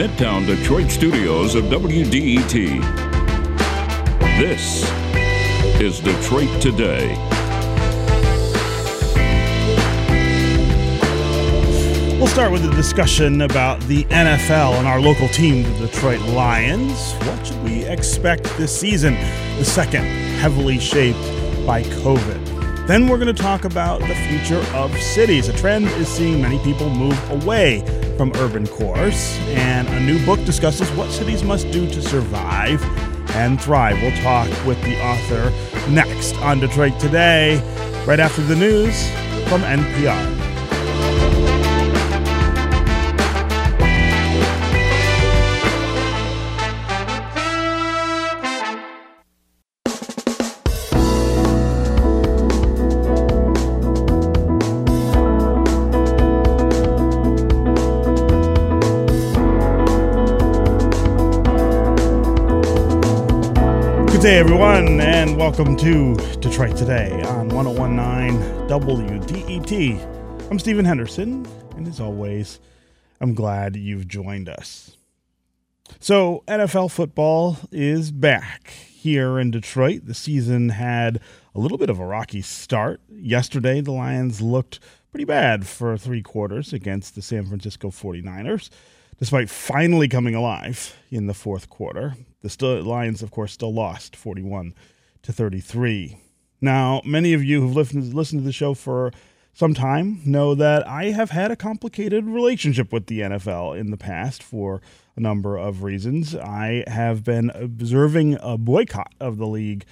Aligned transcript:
Midtown 0.00 0.46
Detroit 0.46 0.90
studios 0.90 1.54
of 1.54 1.64
WDET. 1.64 2.80
This 4.38 4.90
is 5.78 6.00
Detroit 6.00 6.48
Today. 6.62 7.14
We'll 12.16 12.28
start 12.28 12.50
with 12.50 12.64
a 12.64 12.72
discussion 12.74 13.42
about 13.42 13.78
the 13.82 14.04
NFL 14.04 14.78
and 14.78 14.88
our 14.88 15.02
local 15.02 15.28
team, 15.28 15.64
the 15.64 15.86
Detroit 15.86 16.20
Lions. 16.20 17.12
What 17.26 17.46
should 17.46 17.62
we 17.62 17.84
expect 17.84 18.44
this 18.56 18.74
season? 18.74 19.16
The 19.58 19.66
second, 19.66 20.06
heavily 20.40 20.78
shaped 20.78 21.20
by 21.66 21.82
COVID. 21.82 22.86
Then 22.86 23.06
we're 23.06 23.18
going 23.18 23.34
to 23.36 23.42
talk 23.42 23.66
about 23.66 24.00
the 24.00 24.14
future 24.14 24.64
of 24.74 24.96
cities. 24.96 25.48
A 25.48 25.52
trend 25.52 25.88
is 25.88 26.08
seeing 26.08 26.40
many 26.40 26.58
people 26.60 26.88
move 26.88 27.30
away 27.30 27.99
from 28.20 28.32
urban 28.34 28.66
cores, 28.66 29.38
and 29.48 29.88
a 29.88 29.98
new 29.98 30.22
book 30.26 30.38
discusses 30.44 30.90
what 30.90 31.10
cities 31.10 31.42
must 31.42 31.70
do 31.70 31.88
to 31.88 32.02
survive 32.02 32.84
and 33.30 33.58
thrive. 33.58 33.96
We'll 34.02 34.14
talk 34.20 34.46
with 34.66 34.78
the 34.82 35.02
author 35.02 35.50
next 35.90 36.36
on 36.42 36.60
Detroit 36.60 37.00
Today, 37.00 37.56
right 38.06 38.20
after 38.20 38.42
the 38.42 38.56
news 38.56 39.08
from 39.48 39.62
NPR. 39.62 40.49
Day, 64.20 64.36
everyone, 64.36 65.00
and 65.00 65.38
welcome 65.38 65.76
to 65.78 66.14
Detroit 66.40 66.76
Today 66.76 67.22
on 67.22 67.48
1019 67.48 68.38
WDET. 68.68 70.50
I'm 70.50 70.58
Stephen 70.58 70.84
Henderson, 70.84 71.46
and 71.74 71.88
as 71.88 72.00
always, 72.00 72.60
I'm 73.22 73.32
glad 73.32 73.76
you've 73.76 74.06
joined 74.06 74.50
us. 74.50 74.98
So, 76.00 76.44
NFL 76.46 76.90
football 76.90 77.56
is 77.72 78.10
back 78.10 78.68
here 78.68 79.38
in 79.38 79.50
Detroit. 79.50 80.02
The 80.04 80.12
season 80.12 80.68
had 80.68 81.18
a 81.54 81.58
little 81.58 81.78
bit 81.78 81.88
of 81.88 81.98
a 81.98 82.04
rocky 82.04 82.42
start. 82.42 83.00
Yesterday, 83.08 83.80
the 83.80 83.92
Lions 83.92 84.42
looked 84.42 84.80
pretty 85.10 85.24
bad 85.24 85.66
for 85.66 85.96
three 85.96 86.20
quarters 86.20 86.74
against 86.74 87.14
the 87.14 87.22
San 87.22 87.46
Francisco 87.46 87.88
49ers 87.88 88.68
despite 89.18 89.50
finally 89.50 90.08
coming 90.08 90.34
alive 90.34 90.96
in 91.10 91.26
the 91.26 91.34
fourth 91.34 91.68
quarter. 91.68 92.16
The 92.42 92.82
Lions, 92.82 93.22
of 93.22 93.30
course, 93.30 93.52
still 93.52 93.72
lost 93.72 94.16
41 94.16 94.74
to 95.22 95.32
33. 95.32 96.16
Now, 96.60 97.02
many 97.04 97.32
of 97.32 97.44
you 97.44 97.60
who've 97.60 97.74
listened, 97.74 98.14
listened 98.14 98.42
to 98.42 98.46
the 98.46 98.52
show 98.52 98.74
for 98.74 99.12
some 99.52 99.74
time 99.74 100.20
know 100.24 100.54
that 100.54 100.86
I 100.86 101.06
have 101.06 101.30
had 101.30 101.50
a 101.50 101.56
complicated 101.56 102.24
relationship 102.24 102.92
with 102.92 103.06
the 103.06 103.20
NFL 103.20 103.78
in 103.78 103.90
the 103.90 103.96
past 103.96 104.42
for 104.42 104.80
a 105.16 105.20
number 105.20 105.56
of 105.56 105.82
reasons. 105.82 106.34
I 106.34 106.84
have 106.86 107.24
been 107.24 107.50
observing 107.50 108.38
a 108.40 108.56
boycott 108.56 109.12
of 109.20 109.38
the 109.38 109.46
league 109.46 109.84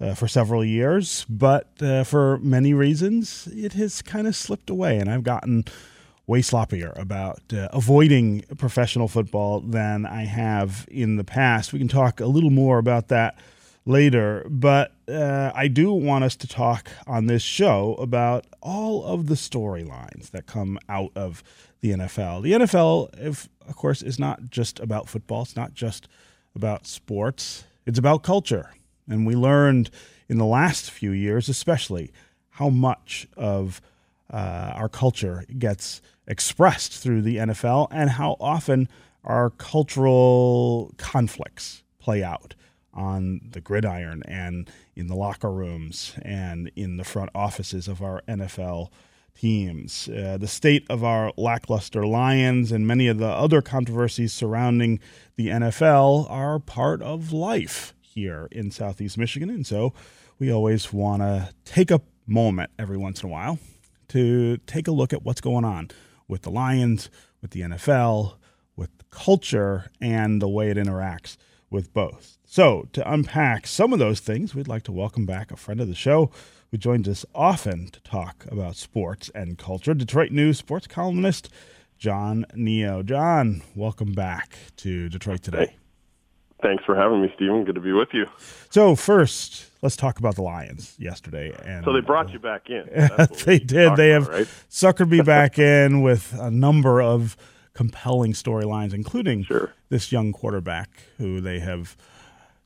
uh, 0.00 0.14
for 0.14 0.28
several 0.28 0.64
years, 0.64 1.24
but 1.28 1.70
uh, 1.80 2.04
for 2.04 2.38
many 2.38 2.74
reasons, 2.74 3.48
it 3.52 3.74
has 3.74 4.02
kind 4.02 4.26
of 4.26 4.34
slipped 4.34 4.68
away, 4.68 4.98
and 4.98 5.08
I've 5.08 5.22
gotten 5.22 5.64
way 6.26 6.40
sloppier 6.40 6.98
about 6.98 7.40
uh, 7.52 7.68
avoiding 7.72 8.44
professional 8.56 9.08
football 9.08 9.60
than 9.60 10.06
I 10.06 10.24
have 10.24 10.86
in 10.90 11.16
the 11.16 11.24
past. 11.24 11.72
We 11.72 11.78
can 11.78 11.88
talk 11.88 12.20
a 12.20 12.26
little 12.26 12.50
more 12.50 12.78
about 12.78 13.08
that 13.08 13.36
later, 13.84 14.46
but 14.48 14.92
uh, 15.08 15.52
I 15.54 15.68
do 15.68 15.92
want 15.92 16.24
us 16.24 16.36
to 16.36 16.46
talk 16.48 16.88
on 17.06 17.26
this 17.26 17.42
show 17.42 17.94
about 17.98 18.46
all 18.62 19.04
of 19.04 19.26
the 19.26 19.34
storylines 19.34 20.30
that 20.30 20.46
come 20.46 20.78
out 20.88 21.10
of 21.14 21.42
the 21.80 21.90
NFL. 21.90 22.42
The 22.42 22.52
NFL, 22.52 23.10
if, 23.18 23.48
of 23.68 23.76
course, 23.76 24.00
is 24.00 24.18
not 24.18 24.48
just 24.48 24.80
about 24.80 25.08
football, 25.08 25.42
it's 25.42 25.56
not 25.56 25.74
just 25.74 26.08
about 26.54 26.86
sports, 26.86 27.64
it's 27.84 27.98
about 27.98 28.22
culture. 28.22 28.70
And 29.06 29.26
we 29.26 29.36
learned 29.36 29.90
in 30.28 30.38
the 30.38 30.46
last 30.46 30.90
few 30.90 31.10
years, 31.10 31.50
especially, 31.50 32.10
how 32.48 32.70
much 32.70 33.26
of 33.36 33.82
uh, 34.34 34.72
our 34.74 34.88
culture 34.88 35.44
gets 35.58 36.02
expressed 36.26 36.92
through 36.92 37.22
the 37.22 37.36
NFL 37.36 37.86
and 37.92 38.10
how 38.10 38.36
often 38.40 38.88
our 39.22 39.50
cultural 39.50 40.92
conflicts 40.96 41.84
play 42.00 42.22
out 42.22 42.56
on 42.92 43.40
the 43.48 43.60
gridiron 43.60 44.24
and 44.26 44.68
in 44.96 45.06
the 45.06 45.14
locker 45.14 45.52
rooms 45.52 46.14
and 46.22 46.70
in 46.74 46.96
the 46.96 47.04
front 47.04 47.30
offices 47.32 47.86
of 47.86 48.02
our 48.02 48.22
NFL 48.28 48.88
teams. 49.38 50.08
Uh, 50.08 50.36
the 50.36 50.48
state 50.48 50.84
of 50.90 51.04
our 51.04 51.32
lackluster 51.36 52.04
Lions 52.04 52.72
and 52.72 52.88
many 52.88 53.06
of 53.06 53.18
the 53.18 53.28
other 53.28 53.62
controversies 53.62 54.32
surrounding 54.32 54.98
the 55.36 55.48
NFL 55.48 56.28
are 56.28 56.58
part 56.58 57.02
of 57.02 57.32
life 57.32 57.94
here 58.00 58.48
in 58.50 58.72
Southeast 58.72 59.16
Michigan. 59.16 59.48
And 59.48 59.64
so 59.64 59.92
we 60.40 60.52
always 60.52 60.92
want 60.92 61.22
to 61.22 61.54
take 61.64 61.92
a 61.92 62.00
moment 62.26 62.70
every 62.80 62.96
once 62.96 63.22
in 63.22 63.28
a 63.28 63.32
while 63.32 63.60
to 64.14 64.58
take 64.58 64.86
a 64.86 64.92
look 64.92 65.12
at 65.12 65.24
what's 65.24 65.40
going 65.40 65.64
on 65.64 65.90
with 66.28 66.42
the 66.42 66.50
Lions, 66.50 67.10
with 67.42 67.50
the 67.50 67.62
NFL, 67.62 68.36
with 68.76 68.90
culture, 69.10 69.90
and 70.00 70.40
the 70.40 70.48
way 70.48 70.70
it 70.70 70.76
interacts 70.76 71.36
with 71.68 71.92
both. 71.92 72.38
So, 72.44 72.86
to 72.92 73.12
unpack 73.12 73.66
some 73.66 73.92
of 73.92 73.98
those 73.98 74.20
things, 74.20 74.54
we'd 74.54 74.68
like 74.68 74.84
to 74.84 74.92
welcome 74.92 75.26
back 75.26 75.50
a 75.50 75.56
friend 75.56 75.80
of 75.80 75.88
the 75.88 75.96
show 75.96 76.30
who 76.70 76.78
joins 76.78 77.08
us 77.08 77.26
often 77.34 77.88
to 77.88 78.00
talk 78.02 78.46
about 78.48 78.76
sports 78.76 79.32
and 79.34 79.58
culture, 79.58 79.94
Detroit 79.94 80.30
News 80.30 80.58
sports 80.58 80.86
columnist 80.86 81.48
John 81.98 82.46
Niyo. 82.54 83.04
John, 83.04 83.62
welcome 83.74 84.12
back 84.12 84.56
to 84.76 85.08
Detroit 85.08 85.42
Today. 85.42 85.74
Thanks 86.64 86.82
for 86.86 86.96
having 86.96 87.20
me, 87.20 87.30
Stephen. 87.36 87.64
Good 87.64 87.74
to 87.74 87.80
be 87.82 87.92
with 87.92 88.08
you. 88.14 88.24
So, 88.70 88.96
first, 88.96 89.66
let's 89.82 89.96
talk 89.96 90.18
about 90.18 90.34
the 90.34 90.42
Lions 90.42 90.96
yesterday. 90.98 91.54
And 91.62 91.84
so 91.84 91.92
they 91.92 92.00
brought 92.00 92.32
you 92.32 92.38
back 92.38 92.70
in. 92.70 92.88
they 93.44 93.58
did. 93.58 93.96
They 93.96 94.08
have 94.08 94.28
right? 94.28 94.46
suckered 94.70 95.10
me 95.10 95.20
back 95.20 95.58
in 95.58 96.00
with 96.00 96.32
a 96.40 96.50
number 96.50 97.02
of 97.02 97.36
compelling 97.74 98.32
storylines, 98.32 98.94
including 98.94 99.44
sure. 99.44 99.74
this 99.90 100.10
young 100.10 100.32
quarterback 100.32 100.88
who 101.18 101.42
they 101.42 101.58
have 101.58 101.98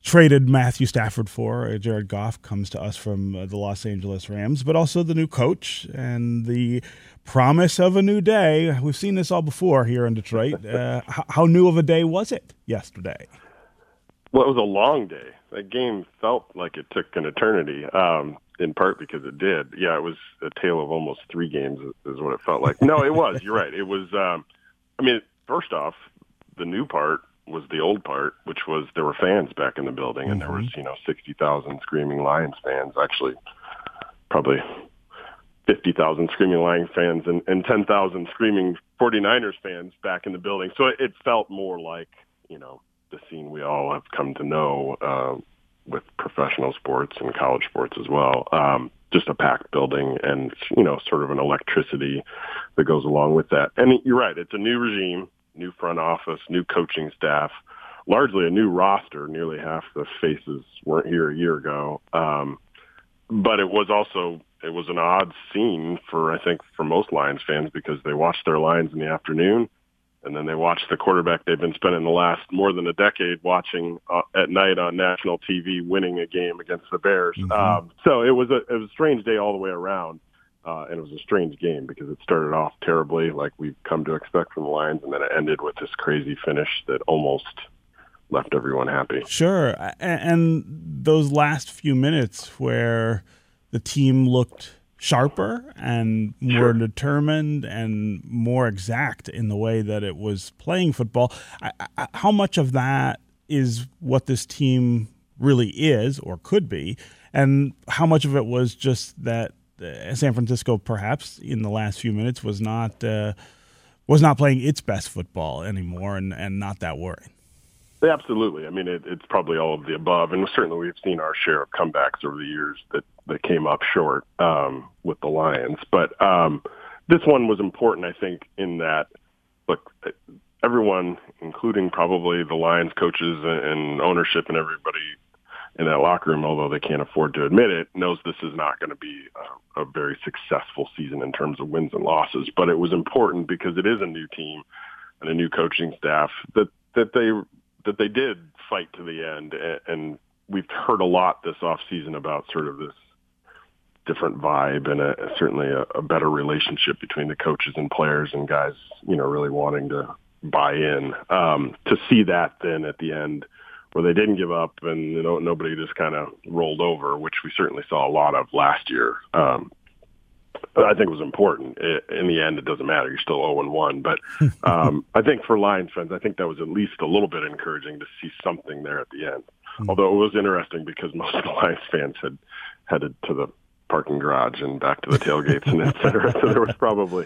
traded 0.01 0.47
Matthew 0.47 0.87
Stafford 0.87 1.29
for. 1.29 1.67
Uh, 1.67 1.77
Jared 1.77 2.07
Goff 2.07 2.41
comes 2.41 2.69
to 2.69 2.81
us 2.81 2.95
from 2.95 3.35
uh, 3.35 3.47
the 3.47 3.57
Los 3.57 3.85
Angeles 3.85 4.29
Rams, 4.29 4.63
but 4.63 4.77
also 4.77 5.03
the 5.03 5.13
new 5.13 5.27
coach 5.27 5.89
and 5.93 6.45
the 6.45 6.81
promise 7.25 7.81
of 7.81 7.97
a 7.97 8.01
new 8.01 8.21
day. 8.21 8.79
We've 8.81 8.95
seen 8.95 9.15
this 9.15 9.29
all 9.29 9.41
before 9.41 9.83
here 9.83 10.05
in 10.05 10.13
Detroit. 10.13 10.65
Uh, 10.69 11.01
how 11.29 11.45
new 11.45 11.67
of 11.67 11.77
a 11.77 11.83
day 11.83 12.05
was 12.05 12.31
it 12.31 12.53
yesterday? 12.65 13.27
Well, 14.31 14.43
it 14.43 14.47
was 14.47 14.57
a 14.57 14.61
long 14.61 15.07
day. 15.07 15.29
That 15.51 15.69
game 15.69 16.05
felt 16.21 16.45
like 16.53 16.77
it 16.77 16.85
took 16.91 17.07
an 17.15 17.25
eternity, 17.25 17.85
um, 17.85 18.37
in 18.59 18.73
part 18.73 18.99
because 18.99 19.25
it 19.25 19.37
did. 19.37 19.73
Yeah, 19.75 19.97
it 19.97 20.03
was 20.03 20.15
a 20.41 20.49
tale 20.61 20.81
of 20.81 20.91
almost 20.91 21.21
three 21.31 21.49
games, 21.49 21.79
is 22.05 22.19
what 22.19 22.33
it 22.33 22.41
felt 22.45 22.61
like. 22.61 22.81
No, 22.81 23.03
it 23.03 23.13
was. 23.13 23.41
You're 23.41 23.55
right. 23.55 23.73
It 23.73 23.83
was. 23.83 24.13
Um, 24.13 24.45
I 24.99 25.03
mean, 25.03 25.21
first 25.47 25.73
off, 25.73 25.95
the 26.57 26.65
new 26.65 26.85
part 26.85 27.21
was 27.47 27.63
the 27.71 27.79
old 27.79 28.03
part, 28.03 28.35
which 28.43 28.67
was 28.67 28.87
there 28.93 29.03
were 29.03 29.15
fans 29.19 29.51
back 29.53 29.77
in 29.77 29.85
the 29.85 29.91
building, 29.91 30.29
and 30.29 30.39
mm-hmm. 30.39 30.51
there 30.51 30.61
was 30.61 30.71
you 30.75 30.83
know 30.83 30.95
sixty 31.05 31.33
thousand 31.33 31.79
screaming 31.81 32.21
Lions 32.21 32.55
fans. 32.63 32.93
Actually, 33.01 33.33
probably 34.29 34.57
fifty 35.65 35.91
thousand 35.91 36.29
screaming 36.33 36.59
Lions 36.59 36.89
fans 36.93 37.23
and, 37.25 37.41
and 37.47 37.65
ten 37.65 37.85
thousand 37.85 38.27
screaming 38.33 38.75
49ers 38.99 39.53
fans 39.63 39.93
back 40.03 40.25
in 40.25 40.33
the 40.33 40.37
building. 40.37 40.71
So 40.77 40.87
it, 40.87 40.95
it 40.99 41.13
felt 41.23 41.49
more 41.49 41.79
like 41.79 42.09
you 42.49 42.59
know 42.59 42.81
the 43.11 43.19
scene 43.29 43.51
we 43.51 43.61
all 43.61 43.93
have 43.93 44.03
come 44.15 44.33
to 44.35 44.43
know 44.43 44.97
uh, 45.01 45.35
with 45.85 46.03
professional 46.17 46.73
sports 46.73 47.17
and 47.19 47.33
college 47.33 47.63
sports 47.69 47.97
as 47.99 48.07
well. 48.07 48.47
Um, 48.51 48.91
just 49.11 49.27
a 49.27 49.33
packed 49.33 49.71
building 49.71 50.17
and 50.23 50.53
you 50.77 50.83
know 50.83 50.99
sort 51.07 51.23
of 51.23 51.31
an 51.31 51.39
electricity 51.39 52.23
that 52.75 52.83
goes 52.83 53.05
along 53.05 53.35
with 53.35 53.49
that. 53.49 53.71
And 53.77 53.99
you're 54.05 54.17
right, 54.17 54.37
it's 54.37 54.53
a 54.53 54.57
new 54.57 54.77
regime, 54.77 55.27
new 55.55 55.71
front 55.79 55.99
office, 55.99 56.39
new 56.49 56.63
coaching 56.63 57.11
staff, 57.17 57.51
largely 58.07 58.45
a 58.45 58.51
new 58.51 58.69
roster. 58.69 59.27
Nearly 59.27 59.57
half 59.57 59.83
the 59.95 60.05
faces 60.21 60.63
weren't 60.85 61.07
here 61.07 61.31
a 61.31 61.35
year 61.35 61.57
ago. 61.57 62.01
Um, 62.13 62.59
but 63.29 63.59
it 63.59 63.69
was 63.69 63.89
also 63.89 64.41
it 64.63 64.69
was 64.69 64.89
an 64.89 64.97
odd 64.97 65.33
scene 65.53 65.99
for 66.09 66.31
I 66.31 66.43
think 66.43 66.61
for 66.75 66.83
most 66.83 67.11
Lions 67.11 67.41
fans 67.45 67.69
because 67.73 67.99
they 68.03 68.13
watched 68.13 68.45
their 68.45 68.59
Lions 68.59 68.93
in 68.93 68.99
the 68.99 69.07
afternoon 69.07 69.69
and 70.23 70.35
then 70.35 70.45
they 70.45 70.55
watch 70.55 70.81
the 70.89 70.97
quarterback 70.97 71.45
they've 71.45 71.59
been 71.59 71.73
spending 71.73 72.03
the 72.03 72.09
last 72.09 72.41
more 72.51 72.73
than 72.73 72.87
a 72.87 72.93
decade 72.93 73.41
watching 73.43 73.99
uh, 74.09 74.21
at 74.35 74.49
night 74.49 74.77
on 74.77 74.95
national 74.95 75.39
TV 75.39 75.85
winning 75.85 76.19
a 76.19 76.27
game 76.27 76.59
against 76.59 76.85
the 76.91 76.97
Bears. 76.97 77.37
Mm-hmm. 77.37 77.51
Um, 77.51 77.91
so 78.03 78.21
it 78.21 78.31
was 78.31 78.49
a 78.49 78.57
it 78.57 78.77
was 78.79 78.89
a 78.89 78.93
strange 78.93 79.23
day 79.25 79.37
all 79.37 79.53
the 79.53 79.59
way 79.59 79.69
around. 79.69 80.19
Uh, 80.65 80.85
and 80.89 80.99
it 80.99 81.01
was 81.01 81.13
a 81.13 81.19
strange 81.19 81.57
game 81.59 81.85
because 81.85 82.09
it 82.09 82.17
started 82.21 82.53
off 82.53 82.73
terribly, 82.83 83.31
like 83.31 83.53
we've 83.57 83.77
come 83.85 84.03
to 84.03 84.13
expect 84.13 84.53
from 84.53 84.63
the 84.63 84.69
Lions, 84.69 85.01
and 85.03 85.13
then 85.13 85.21
it 85.21 85.31
ended 85.35 85.61
with 85.61 85.73
this 85.77 85.89
crazy 85.97 86.37
finish 86.45 86.67
that 86.85 87.01
almost 87.07 87.45
left 88.29 88.53
everyone 88.53 88.87
happy. 88.87 89.23
Sure. 89.25 89.73
And 89.99 90.65
those 90.67 91.31
last 91.31 91.71
few 91.71 91.95
minutes 91.95 92.59
where 92.59 93.23
the 93.71 93.79
team 93.79 94.27
looked 94.27 94.78
sharper 94.99 95.73
and 95.77 96.33
more 96.41 96.59
sure. 96.59 96.73
determined 96.73 97.63
and 97.63 98.21
more 98.25 98.67
exact 98.67 99.29
in 99.29 99.47
the 99.47 99.55
way 99.55 99.81
that 99.81 100.03
it 100.03 100.15
was 100.15 100.51
playing 100.57 100.93
football. 100.93 101.31
I, 101.61 101.71
I, 101.97 102.07
how 102.13 102.31
much 102.31 102.57
of 102.57 102.73
that 102.73 103.21
is 103.47 103.87
what 103.99 104.27
this 104.27 104.45
team 104.45 105.07
really 105.39 105.69
is 105.69 106.19
or 106.19 106.37
could 106.37 106.67
be, 106.69 106.97
and 107.33 107.73
how 107.87 108.05
much 108.05 108.25
of 108.25 108.35
it 108.35 108.45
was 108.45 108.75
just 108.75 109.23
that 109.23 109.53
uh, 109.81 110.13
San 110.13 110.33
Francisco, 110.33 110.77
perhaps 110.77 111.39
in 111.39 111.61
the 111.61 111.69
last 111.69 112.01
few 112.01 112.11
minutes, 112.11 112.43
was 112.43 112.59
not 112.59 113.01
uh, 113.03 113.33
was 114.05 114.21
not 114.21 114.37
playing 114.37 114.61
its 114.61 114.81
best 114.81 115.09
football 115.09 115.63
anymore, 115.63 116.17
and, 116.17 116.33
and 116.33 116.59
not 116.59 116.79
that 116.79 116.97
worried. 116.97 117.29
Absolutely. 118.01 118.65
I 118.65 118.69
mean, 118.69 118.87
it, 118.87 119.03
it's 119.05 119.25
probably 119.29 119.57
all 119.57 119.73
of 119.73 119.85
the 119.85 119.93
above, 119.93 120.31
and 120.31 120.47
certainly 120.55 120.77
we've 120.77 120.93
seen 121.03 121.19
our 121.19 121.33
share 121.35 121.61
of 121.61 121.69
comebacks 121.71 122.23
over 122.23 122.37
the 122.37 122.45
years 122.45 122.77
that 122.93 123.03
that 123.27 123.43
came 123.43 123.67
up 123.67 123.81
short 123.93 124.23
um, 124.39 124.87
with 125.03 125.19
the 125.19 125.27
Lions. 125.27 125.77
But 125.91 126.19
um, 126.21 126.63
this 127.09 127.19
one 127.25 127.47
was 127.47 127.59
important, 127.59 128.05
I 128.05 128.13
think, 128.13 128.43
in 128.57 128.77
that 128.77 129.07
look, 129.67 129.91
everyone, 130.63 131.17
including 131.41 131.89
probably 131.89 132.43
the 132.43 132.55
Lions 132.55 132.91
coaches 132.97 133.37
and 133.43 134.01
ownership 134.01 134.45
and 134.47 134.57
everybody 134.57 134.99
in 135.77 135.85
that 135.85 135.99
locker 135.99 136.31
room, 136.31 136.45
although 136.45 136.69
they 136.69 136.79
can't 136.79 137.01
afford 137.01 137.33
to 137.33 137.45
admit 137.45 137.69
it, 137.69 137.87
knows 137.93 138.17
this 138.25 138.35
is 138.43 138.55
not 138.55 138.79
going 138.79 138.89
to 138.89 138.95
be 138.95 139.25
a, 139.75 139.81
a 139.81 139.85
very 139.85 140.17
successful 140.23 140.89
season 140.97 141.21
in 141.21 141.31
terms 141.31 141.59
of 141.59 141.69
wins 141.69 141.91
and 141.93 142.03
losses. 142.03 142.49
But 142.55 142.69
it 142.69 142.79
was 142.79 142.91
important 142.91 143.47
because 143.47 143.77
it 143.77 143.85
is 143.85 144.01
a 144.01 144.05
new 144.05 144.27
team 144.35 144.63
and 145.21 145.29
a 145.29 145.33
new 145.33 145.49
coaching 145.49 145.93
staff 145.97 146.31
that 146.55 146.69
that 146.95 147.13
they 147.13 147.29
that 147.89 147.97
they 147.97 148.07
did 148.07 148.37
fight 148.69 148.87
to 148.93 149.03
the 149.03 149.27
end, 149.27 149.53
and 149.87 150.19
we've 150.47 150.69
heard 150.69 151.01
a 151.01 151.05
lot 151.05 151.43
this 151.43 151.55
off 151.61 151.79
season 151.89 152.13
about 152.13 152.45
sort 152.51 152.67
of 152.67 152.77
this 152.77 152.93
different 154.05 154.39
vibe 154.39 154.89
and 154.89 155.01
a, 155.01 155.15
certainly 155.37 155.67
a, 155.67 155.81
a 155.97 156.01
better 156.01 156.29
relationship 156.29 156.99
between 156.99 157.27
the 157.27 157.35
coaches 157.35 157.73
and 157.75 157.89
players 157.91 158.29
and 158.33 158.47
guys, 158.47 158.73
you 159.07 159.15
know, 159.15 159.25
really 159.25 159.49
wanting 159.49 159.89
to 159.89 160.15
buy 160.43 160.73
in. 160.73 161.13
Um, 161.29 161.75
to 161.85 161.97
see 162.09 162.23
that 162.23 162.55
then 162.61 162.85
at 162.85 162.97
the 162.99 163.11
end 163.11 163.45
where 163.93 164.03
they 164.03 164.13
didn't 164.13 164.35
give 164.35 164.51
up 164.51 164.79
and 164.83 165.11
you 165.11 165.23
know 165.23 165.39
nobody 165.39 165.75
just 165.75 165.95
kind 165.95 166.13
of 166.15 166.29
rolled 166.47 166.81
over, 166.81 167.17
which 167.17 167.35
we 167.43 167.51
certainly 167.55 167.83
saw 167.89 168.07
a 168.07 168.11
lot 168.11 168.35
of 168.35 168.47
last 168.53 168.89
year. 168.89 169.17
Um, 169.33 169.71
I 170.75 170.93
think 170.93 171.07
it 171.07 171.11
was 171.11 171.21
important. 171.21 171.77
In 171.77 172.27
the 172.27 172.41
end, 172.41 172.57
it 172.59 172.65
doesn't 172.65 172.85
matter. 172.85 173.09
You're 173.09 173.19
still 173.19 173.41
0 173.41 173.59
and 173.61 173.71
1. 173.71 174.01
But 174.01 174.19
um, 174.63 175.05
I 175.15 175.21
think 175.21 175.43
for 175.43 175.57
Lions 175.57 175.91
fans, 175.93 176.11
I 176.11 176.19
think 176.19 176.37
that 176.37 176.47
was 176.47 176.59
at 176.59 176.69
least 176.69 177.01
a 177.01 177.05
little 177.05 177.27
bit 177.27 177.43
encouraging 177.43 177.99
to 177.99 178.05
see 178.21 178.31
something 178.43 178.83
there 178.83 178.99
at 178.99 179.09
the 179.09 179.25
end. 179.25 179.43
Mm-hmm. 179.43 179.89
Although 179.89 180.13
it 180.13 180.17
was 180.17 180.35
interesting 180.35 180.85
because 180.85 181.13
most 181.13 181.35
of 181.35 181.43
the 181.43 181.49
Lions 181.49 181.79
fans 181.91 182.15
had 182.21 182.37
headed 182.85 183.15
to 183.25 183.33
the 183.33 183.47
parking 183.89 184.19
garage 184.19 184.61
and 184.61 184.79
back 184.79 185.01
to 185.01 185.09
the 185.09 185.17
tailgates 185.17 185.67
and 185.67 185.81
et 185.81 185.95
cetera. 186.01 186.31
So 186.33 186.53
there 186.53 186.61
was 186.61 186.75
probably 186.77 187.25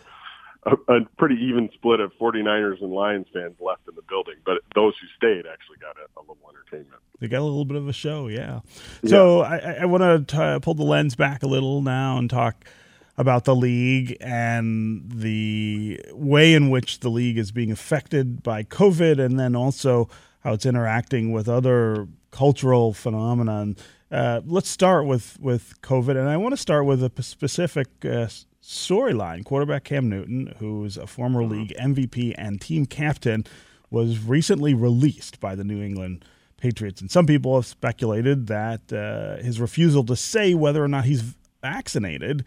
a, 0.65 0.75
a 0.88 1.01
pretty 1.18 1.36
even 1.36 1.69
split 1.74 2.00
of 2.00 2.13
49ers 2.19 2.81
and 2.81 2.91
Lions 2.91 3.27
fans 3.33 3.56
left 3.59 3.81
in 3.88 3.95
the 3.95 4.01
building. 4.03 4.36
But 4.45 4.59
those 4.74 4.94
who 5.00 5.07
stayed 5.18 5.45
actually 5.45 5.77
got 5.77 5.97
a, 5.97 6.19
a 6.19 6.21
little 6.21 6.38
entertainment. 6.50 7.01
They 7.19 7.27
got 7.27 7.39
a 7.39 7.44
little 7.44 7.65
bit 7.65 7.77
of 7.77 7.88
a 7.88 7.94
show, 7.94 8.27
yeah. 8.27 8.62
So 9.06 9.44
yeah. 9.44 9.50
I, 9.50 9.57
I 9.81 9.86
want 9.86 10.27
to 10.29 10.59
pull 10.62 10.74
the 10.74 10.83
lens 10.83 11.15
back 11.15 11.44
a 11.44 11.47
little 11.47 11.81
now 11.81 12.18
and 12.18 12.29
talk– 12.29 12.65
about 13.18 13.45
the 13.45 13.56
league 13.56 14.18
and 14.19 15.04
the 15.07 16.00
way 16.12 16.54
in 16.54 16.69
which 16.69 17.00
the 17.01 17.10
league 17.10 17.38
is 17.38 17.51
being 17.51 17.71
affected 17.71 18.42
by 18.42 18.63
COVID, 18.63 19.24
and 19.24 19.39
then 19.39 19.56
also 19.56 20.10
how 20.39 20.54
it's 20.54 20.65
interacting 20.65 21.31
with 21.31 21.48
other 21.48 22.07
cultural 22.31 22.94
phenomena. 22.94 23.75
Uh, 24.12 24.42
let's 24.45 24.69
start 24.69 25.06
with 25.06 25.38
with 25.39 25.80
COVID, 25.81 26.18
and 26.18 26.30
I 26.30 26.38
want 26.38 26.54
to 26.54 26.57
start 26.57 26.86
with 26.86 27.04
a 27.04 27.24
specific 27.24 27.88
uh, 28.04 28.27
storyline. 28.62 29.45
Quarterback 29.45 29.83
Cam 29.83 30.10
Newton, 30.10 30.56
who's 30.57 30.98
a 30.98 31.07
former 31.07 31.42
mm-hmm. 31.42 31.51
league 31.51 31.74
MVP 31.80 32.33
and 32.38 32.60
team 32.60 32.86
captain, 32.86 33.45
was 33.92 34.19
recently 34.19 34.74
released 34.74 35.39
by 35.39 35.56
the 35.56 35.63
New 35.63 35.81
England. 35.81 36.25
Patriots. 36.56 37.01
And 37.01 37.12
some 37.12 37.25
people 37.25 37.56
have 37.56 37.65
speculated 37.65 38.48
that 38.48 38.94
uh, 38.94 39.44
his 39.44 39.60
refusal 39.60 40.06
to 40.06 40.15
say 40.15 40.54
whether 40.54 40.81
or 40.81 40.88
not 40.88 41.04
he's 41.04 41.36
vaccinated 41.62 42.45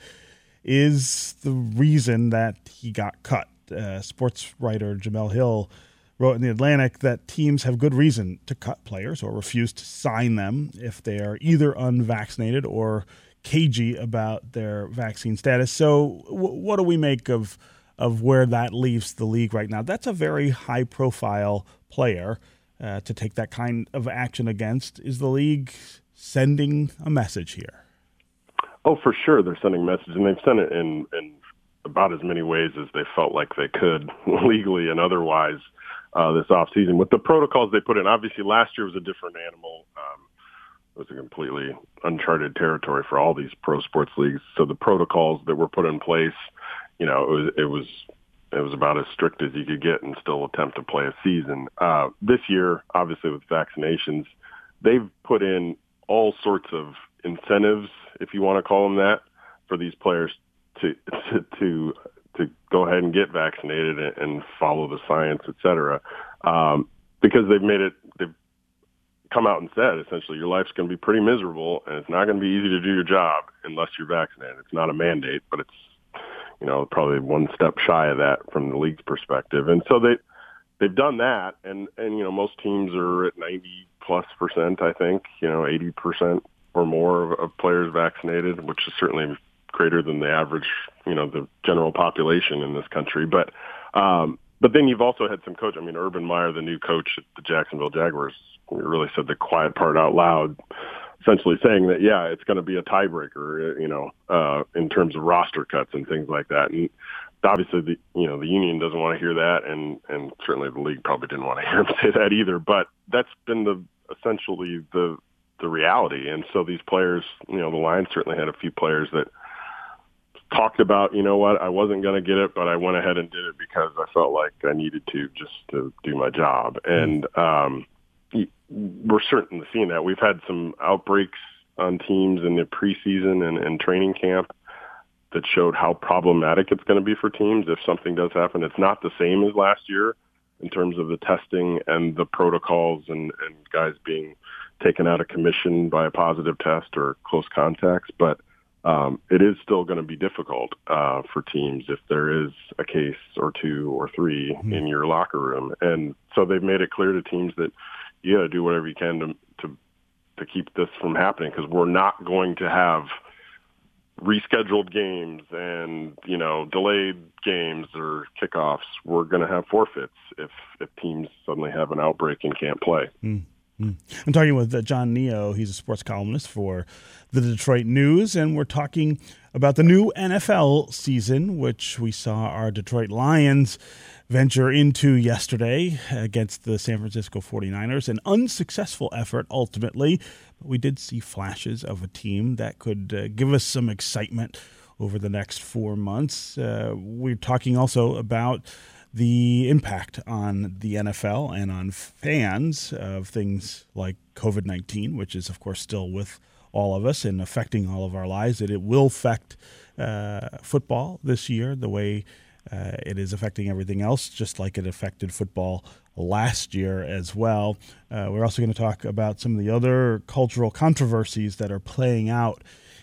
is 0.67 1.35
the 1.43 1.53
reason 1.53 2.31
that 2.31 2.57
he 2.69 2.91
got 2.91 3.23
cut. 3.23 3.49
Uh, 3.75 4.01
sports 4.01 4.55
writer 4.61 4.95
Jemele 4.95 5.33
Hill 5.33 5.71
wrote 6.19 6.35
in 6.35 6.43
The 6.43 6.51
Atlantic 6.51 7.01
that 7.01 7.27
teams 7.29 7.63
have 7.63 7.79
good 7.79 7.95
reason 7.95 8.39
to 8.47 8.55
cut 8.55 8.85
players 8.85 9.23
or 9.23 9.33
refuse 9.33 9.73
to 9.75 9.85
sign 9.85 10.37
them 10.37 10.71
if 10.75 11.03
they 11.03 11.19
are 11.19 11.39
either 11.41 11.73
unvaccinated 11.73 12.65
or 12.65 13.07
cagey 13.43 13.97
about 13.97 14.53
their 14.53 14.89
vaccine 14.89 15.37
status. 15.37 15.71
So, 15.71 16.23
w- 16.27 16.55
what 16.55 16.77
do 16.77 16.83
we 16.83 16.97
make 16.97 17.29
of 17.29 17.57
of 17.99 18.21
where 18.21 18.45
that 18.45 18.75
leaves 18.75 19.15
the 19.15 19.25
league 19.25 19.55
right 19.55 19.71
now? 19.71 19.83
That's 19.83 20.07
a 20.07 20.13
very 20.13 20.51
high 20.51 20.85
profile 20.85 21.67
player 21.89 22.39
uh, 22.81 23.01
to 23.01 23.15
take 23.15 23.35
that 23.35 23.51
kind 23.51 23.89
of 23.93 24.07
action 24.09 24.49
against. 24.49 25.01
Is 25.01 25.19
the 25.19 25.29
league 25.29 25.73
sending 26.15 26.91
a 27.05 27.11
message 27.11 27.53
here? 27.53 27.86
Oh, 28.87 28.97
for 29.03 29.15
sure, 29.25 29.43
they're 29.43 29.59
sending 29.61 29.85
messages, 29.85 30.15
and 30.15 30.25
they've 30.25 30.45
sent 30.45 30.61
it 30.61 30.71
in 30.71 31.07
in 31.13 31.33
about 31.85 32.13
as 32.13 32.21
many 32.23 32.43
ways 32.43 32.71
as 32.81 32.89
they 32.95 33.03
felt 33.15 33.33
like 33.33 33.49
they 33.57 33.69
could, 33.69 34.11
legally 34.45 34.89
and 34.89 35.01
otherwise, 35.01 35.59
uh, 36.15 36.33
this 36.33 36.51
off 36.51 36.69
season. 36.73 36.97
With 36.97 37.11
the 37.11 37.19
protocols 37.19 37.73
they 37.73 37.81
put 37.81 37.97
in, 37.97 38.07
obviously 38.07 38.45
last 38.45 38.79
year 38.79 38.87
was 38.87 38.97
a 38.97 39.01
different 39.01 39.37
animal. 39.45 39.85
Um, 39.97 40.23
it 40.95 40.99
was 41.01 41.09
a 41.11 41.15
completely 41.15 41.77
uncharted 42.05 42.55
territory 42.57 43.05
for 43.09 43.19
all 43.19 43.35
these 43.35 43.51
pro 43.63 43.81
sports 43.81 44.13
leagues. 44.17 44.41
So 44.57 44.65
the 44.65 44.75
protocols 44.75 45.43
that 45.47 45.57
were 45.57 45.69
put 45.69 45.85
in 45.85 45.99
place, 45.99 46.39
you 46.99 47.07
know, 47.07 47.25
it 47.25 47.31
was 47.31 47.53
it 47.59 47.65
was 47.65 47.87
it 48.53 48.61
was 48.61 48.73
about 48.73 48.99
as 48.99 49.05
strict 49.13 49.43
as 49.43 49.51
you 49.53 49.65
could 49.65 49.83
get 49.83 50.03
and 50.03 50.17
still 50.21 50.45
attempt 50.45 50.77
to 50.77 50.83
play 50.83 51.07
a 51.07 51.15
season. 51.25 51.67
Uh, 51.79 52.11
this 52.23 52.41
year, 52.49 52.85
obviously 52.95 53.31
with 53.31 53.43
vaccinations, 53.49 54.27
they've 54.81 55.09
put 55.25 55.43
in 55.43 55.77
all 56.07 56.35
sorts 56.43 56.69
of 56.73 56.95
incentives 57.25 57.89
if 58.21 58.35
you 58.35 58.43
want 58.43 58.59
to 58.59 58.63
call 58.63 58.89
them 58.89 58.97
that, 58.97 59.21
for 59.69 59.77
these 59.77 59.95
players 59.95 60.33
to 60.81 60.95
to 61.59 61.95
to, 62.37 62.51
go 62.71 62.87
ahead 62.87 63.03
and 63.03 63.15
get 63.15 63.31
vaccinated 63.31 63.99
and, 63.99 64.17
and 64.19 64.43
follow 64.61 64.87
the 64.89 64.99
science, 65.09 65.41
et 65.49 65.55
cetera, 65.63 66.01
um, 66.45 66.89
because 67.21 67.49
they've 67.49 67.63
made 67.63 67.81
it. 67.81 67.95
They've 68.19 68.35
come 69.33 69.47
out 69.47 69.61
and 69.61 69.71
said 69.75 69.99
essentially 69.99 70.39
your 70.39 70.47
life's 70.47 70.71
going 70.73 70.89
to 70.89 70.93
be 70.93 70.97
pretty 70.97 71.21
miserable 71.21 71.83
and 71.87 71.97
it's 71.97 72.09
not 72.09 72.27
going 72.27 72.37
to 72.37 72.41
be 72.41 72.49
easy 72.49 72.69
to 72.69 72.81
do 72.81 72.95
your 72.95 73.03
job 73.03 73.45
unless 73.65 73.89
you're 73.99 74.07
vaccinated. 74.07 74.57
It's 74.61 74.73
not 74.73 74.89
a 74.89 74.95
mandate, 74.95 75.43
but 75.51 75.61
it's 75.61 75.71
you 76.61 76.67
know 76.67 76.87
probably 76.87 77.21
one 77.21 77.49
step 77.55 77.79
shy 77.79 78.07
of 78.07 78.19
that 78.19 78.51
from 78.53 78.71
the 78.71 78.77
league's 78.77 79.03
perspective. 79.03 79.69
And 79.69 79.83
so 79.89 79.99
they 79.99 80.17
they've 80.79 80.95
done 80.95 81.19
that, 81.19 81.57
and 81.65 81.89
and 81.97 82.19
you 82.19 82.25
know 82.25 82.33
most 82.33 82.59
teams 82.63 82.93
are 82.95 83.27
at 83.27 83.39
90 83.39 83.89
plus 84.01 84.27
percent, 84.39 84.83
I 84.83 84.93
think, 84.93 85.25
you 85.41 85.49
know 85.49 85.67
80 85.67 85.91
percent 85.93 86.47
or 86.77 86.87
more 86.87 87.33
of, 87.33 87.39
of 87.39 87.57
players 87.59 87.93
vaccinated, 87.93 88.67
which 88.67 88.87
is 88.87 88.93
certainly 88.99 89.37
greater 89.73 90.03
than 90.03 90.21
the 90.21 90.29
average, 90.29 90.69
you 91.07 91.15
know, 91.15 91.29
the 91.29 91.47
general 91.65 91.93
population 91.93 92.63
in 92.63 92.75
this 92.75 92.87
country. 92.89 93.27
But 93.27 93.51
um, 93.99 94.39
but 94.61 94.73
then 94.73 94.89
you've 94.89 95.01
also 95.01 95.29
had 95.29 95.41
some 95.45 95.55
coach. 95.55 95.75
I 95.77 95.81
mean, 95.81 95.97
Urban 95.97 96.25
Meyer, 96.25 96.53
the 96.53 96.63
new 96.63 96.79
coach 96.79 97.11
at 97.19 97.25
the 97.37 97.43
Jacksonville 97.43 97.91
Jaguars, 97.91 98.35
really 98.71 99.09
said 99.15 99.27
the 99.27 99.35
quiet 99.35 99.75
part 99.75 99.97
out 99.97 100.15
loud, 100.15 100.57
essentially 101.21 101.57
saying 101.63 101.89
that 101.89 102.01
yeah, 102.01 102.25
it's 102.25 102.45
going 102.45 102.57
to 102.57 102.63
be 102.63 102.77
a 102.77 102.83
tiebreaker, 102.83 103.81
you 103.81 103.89
know, 103.89 104.11
uh, 104.29 104.65
in 104.75 104.89
terms 104.89 105.17
of 105.17 105.23
roster 105.23 105.65
cuts 105.65 105.91
and 105.93 106.07
things 106.09 106.29
like 106.29 106.49
that. 106.49 106.71
And 106.71 106.89
obviously, 107.45 107.81
the 107.81 107.97
you 108.15 108.27
know 108.27 108.39
the 108.39 108.47
union 108.47 108.79
doesn't 108.79 108.99
want 108.99 109.19
to 109.19 109.21
hear 109.21 109.35
that, 109.35 109.61
and 109.67 110.01
and 110.09 110.33
certainly 110.47 110.71
the 110.71 110.81
league 110.81 111.05
probably 111.05 111.29
didn't 111.29 111.47
want 111.47 111.61
to 111.61 111.67
hear 111.69 111.81
him 111.81 111.95
say 112.03 112.11
that 112.19 112.33
either. 112.33 112.59
But 112.59 112.89
that's 113.09 113.29
been 113.47 113.65
the 113.65 113.83
essentially 114.11 114.85
the 114.93 115.17
the 115.61 115.69
reality. 115.69 116.29
And 116.29 116.45
so 116.53 116.65
these 116.65 116.81
players, 116.89 117.25
you 117.49 117.59
know, 117.59 117.71
the 117.71 117.77
Lions 117.77 118.09
certainly 118.13 118.39
had 118.39 118.49
a 118.49 118.53
few 118.53 118.71
players 118.71 119.09
that 119.13 119.29
talked 120.53 120.81
about, 120.81 121.15
you 121.15 121.23
know 121.23 121.37
what, 121.37 121.61
I 121.61 121.69
wasn't 121.69 122.03
going 122.03 122.23
to 122.23 122.27
get 122.27 122.39
it, 122.39 122.55
but 122.55 122.69
I 122.69 122.77
went 122.77 122.97
ahead 122.97 123.19
and 123.19 123.31
did 123.31 123.45
it 123.47 123.57
because 123.59 123.91
I 123.99 124.05
felt 124.13 124.33
like 124.33 124.53
I 124.65 124.73
needed 124.73 125.03
to 125.13 125.29
just 125.37 125.53
to 125.71 125.93
do 126.05 126.17
my 126.17 126.31
job. 126.31 126.79
And 126.85 127.27
um, 127.37 127.87
we're 128.69 129.23
certainly 129.29 129.67
seeing 129.73 129.89
that. 129.89 130.05
We've 130.05 130.19
had 130.19 130.41
some 130.47 130.75
outbreaks 130.81 131.39
on 131.79 131.99
teams 131.99 132.41
in 132.45 132.57
the 132.57 132.63
preseason 132.63 133.47
and, 133.47 133.59
and 133.59 133.81
training 133.81 134.15
camp 134.15 134.53
that 135.33 135.45
showed 135.47 135.75
how 135.75 135.95
problematic 135.95 136.69
it's 136.71 136.85
going 136.85 136.99
to 136.99 137.05
be 137.05 137.15
for 137.15 137.29
teams 137.29 137.67
if 137.69 137.79
something 137.85 138.15
does 138.15 138.31
happen. 138.33 138.63
It's 138.63 138.79
not 138.79 139.03
the 139.03 139.11
same 139.19 139.45
as 139.45 139.55
last 139.55 139.83
year 139.89 140.17
in 140.61 140.71
terms 140.71 140.99
of 140.99 141.09
the 141.09 141.19
testing 141.19 141.81
and 141.87 142.17
the 142.17 142.25
protocols 142.25 143.05
and, 143.09 143.33
and 143.45 143.55
guys 143.73 143.93
being 144.05 144.35
taken 144.83 145.07
out 145.07 145.21
of 145.21 145.29
commission 145.29 145.89
by 145.89 146.07
a 146.07 146.11
positive 146.11 146.59
test 146.59 146.97
or 146.97 147.17
close 147.25 147.47
contacts. 147.55 148.11
But 148.19 148.41
um, 148.85 149.21
it 149.31 149.43
is 149.43 149.57
still 149.63 149.85
going 149.85 149.97
to 149.97 150.05
be 150.05 150.17
difficult 150.17 150.73
uh, 150.87 151.23
for 151.33 151.43
teams 151.43 151.85
if 151.89 151.99
there 152.09 152.45
is 152.45 152.53
a 152.79 152.85
case 152.85 153.17
or 153.37 153.51
two 153.51 153.91
or 153.91 154.09
3 154.15 154.55
mm-hmm. 154.55 154.73
in 154.73 154.87
your 154.87 155.07
locker 155.07 155.41
room. 155.41 155.75
And 155.81 156.15
so 156.35 156.45
they've 156.45 156.63
made 156.63 156.81
it 156.81 156.91
clear 156.91 157.13
to 157.13 157.23
teams 157.23 157.53
that 157.57 157.73
you 158.23 158.37
got 158.37 158.43
to 158.43 158.49
do 158.49 158.63
whatever 158.63 158.87
you 158.87 158.95
can 158.95 159.19
to 159.21 159.37
to 159.63 159.77
to 160.39 160.47
keep 160.47 160.73
this 160.75 160.89
from 161.01 161.15
happening 161.15 161.51
because 161.51 161.69
we're 161.69 161.87
not 161.87 162.25
going 162.25 162.55
to 162.57 162.69
have 162.69 163.07
rescheduled 164.21 164.91
games 164.93 165.43
and 165.51 166.17
you 166.25 166.37
know 166.37 166.67
delayed 166.67 167.17
games 167.45 167.89
or 167.95 168.27
kickoffs. 168.41 168.87
We're 169.05 169.25
going 169.25 169.43
to 169.43 169.49
have 169.49 169.67
forfeits 169.67 170.15
if 170.39 170.51
if 170.81 170.89
teams 171.03 171.29
suddenly 171.45 171.71
have 171.71 171.91
an 171.91 172.01
outbreak 172.01 172.45
and 172.45 172.59
can't 172.59 172.81
play. 172.81 173.09
Mm. 173.81 173.97
I'm 174.27 174.33
talking 174.33 174.55
with 174.55 174.75
uh, 174.75 174.81
John 174.81 175.15
Niyo. 175.15 175.55
He's 175.55 175.69
a 175.69 175.75
sports 175.75 176.03
columnist 176.03 176.49
for 176.49 176.87
the 177.31 177.43
Detroit 177.43 177.85
News, 177.85 178.35
and 178.35 178.57
we're 178.57 178.65
talking 178.65 179.21
about 179.53 179.77
the 179.77 179.83
new 179.83 180.11
NFL 180.17 180.95
season, 180.95 181.59
which 181.59 181.99
we 181.99 182.11
saw 182.11 182.47
our 182.47 182.71
Detroit 182.71 183.11
Lions 183.11 183.79
venture 184.31 184.71
into 184.71 185.13
yesterday 185.13 186.01
against 186.11 186.65
the 186.65 186.79
San 186.79 186.99
Francisco 186.99 187.41
49ers. 187.41 188.09
An 188.09 188.19
unsuccessful 188.25 189.11
effort 189.15 189.47
ultimately, 189.51 190.21
but 190.59 190.69
we 190.69 190.79
did 190.79 190.99
see 190.99 191.21
flashes 191.21 191.85
of 191.85 192.03
a 192.03 192.09
team 192.09 192.57
that 192.57 192.79
could 192.79 193.13
uh, 193.15 193.29
give 193.29 193.53
us 193.53 193.63
some 193.63 193.91
excitement 193.91 194.59
over 194.99 195.19
the 195.19 195.29
next 195.29 195.61
four 195.61 195.97
months. 195.97 196.57
Uh, 196.57 196.95
we're 196.97 197.35
talking 197.35 197.77
also 197.77 198.17
about 198.17 198.63
the 199.13 199.69
impact 199.69 200.21
on 200.27 200.77
the 200.79 200.95
NFL 200.95 201.57
and 201.57 201.71
on 201.71 201.91
fans 201.91 202.93
of 202.93 203.29
things 203.29 203.87
like 203.95 204.17
COVID 204.35 204.67
19, 204.67 205.17
which 205.17 205.35
is, 205.35 205.49
of 205.49 205.61
course, 205.61 205.81
still 205.81 206.11
with 206.11 206.39
all 206.73 206.95
of 206.95 207.07
us 207.07 207.25
and 207.25 207.41
affecting 207.41 207.89
all 207.89 208.05
of 208.05 208.15
our 208.15 208.27
lives. 208.27 208.59
That 208.59 208.71
it 208.71 208.83
will 208.83 209.07
affect 209.07 209.57
uh, 209.99 210.49
football 210.63 211.21
this 211.25 211.49
year 211.49 211.75
the 211.75 211.89
way 211.89 212.25
uh, 212.71 212.93
it 213.05 213.19
is 213.19 213.33
affecting 213.33 213.69
everything 213.69 214.03
else, 214.03 214.29
just 214.29 214.59
like 214.59 214.77
it 214.77 214.87
affected 214.87 215.33
football 215.33 215.85
last 216.17 216.75
year 216.75 217.03
as 217.03 217.35
well. 217.35 217.77
Uh, 218.11 218.29
we're 218.31 218.43
also 218.43 218.63
going 218.63 218.73
to 218.73 218.79
talk 218.79 219.05
about 219.05 219.41
some 219.41 219.53
of 219.53 219.59
the 219.59 219.71
other 219.71 220.23
cultural 220.27 220.71
controversies 220.71 221.57
that 221.57 221.71
are 221.71 221.79
playing 221.79 222.29
out 222.29 222.63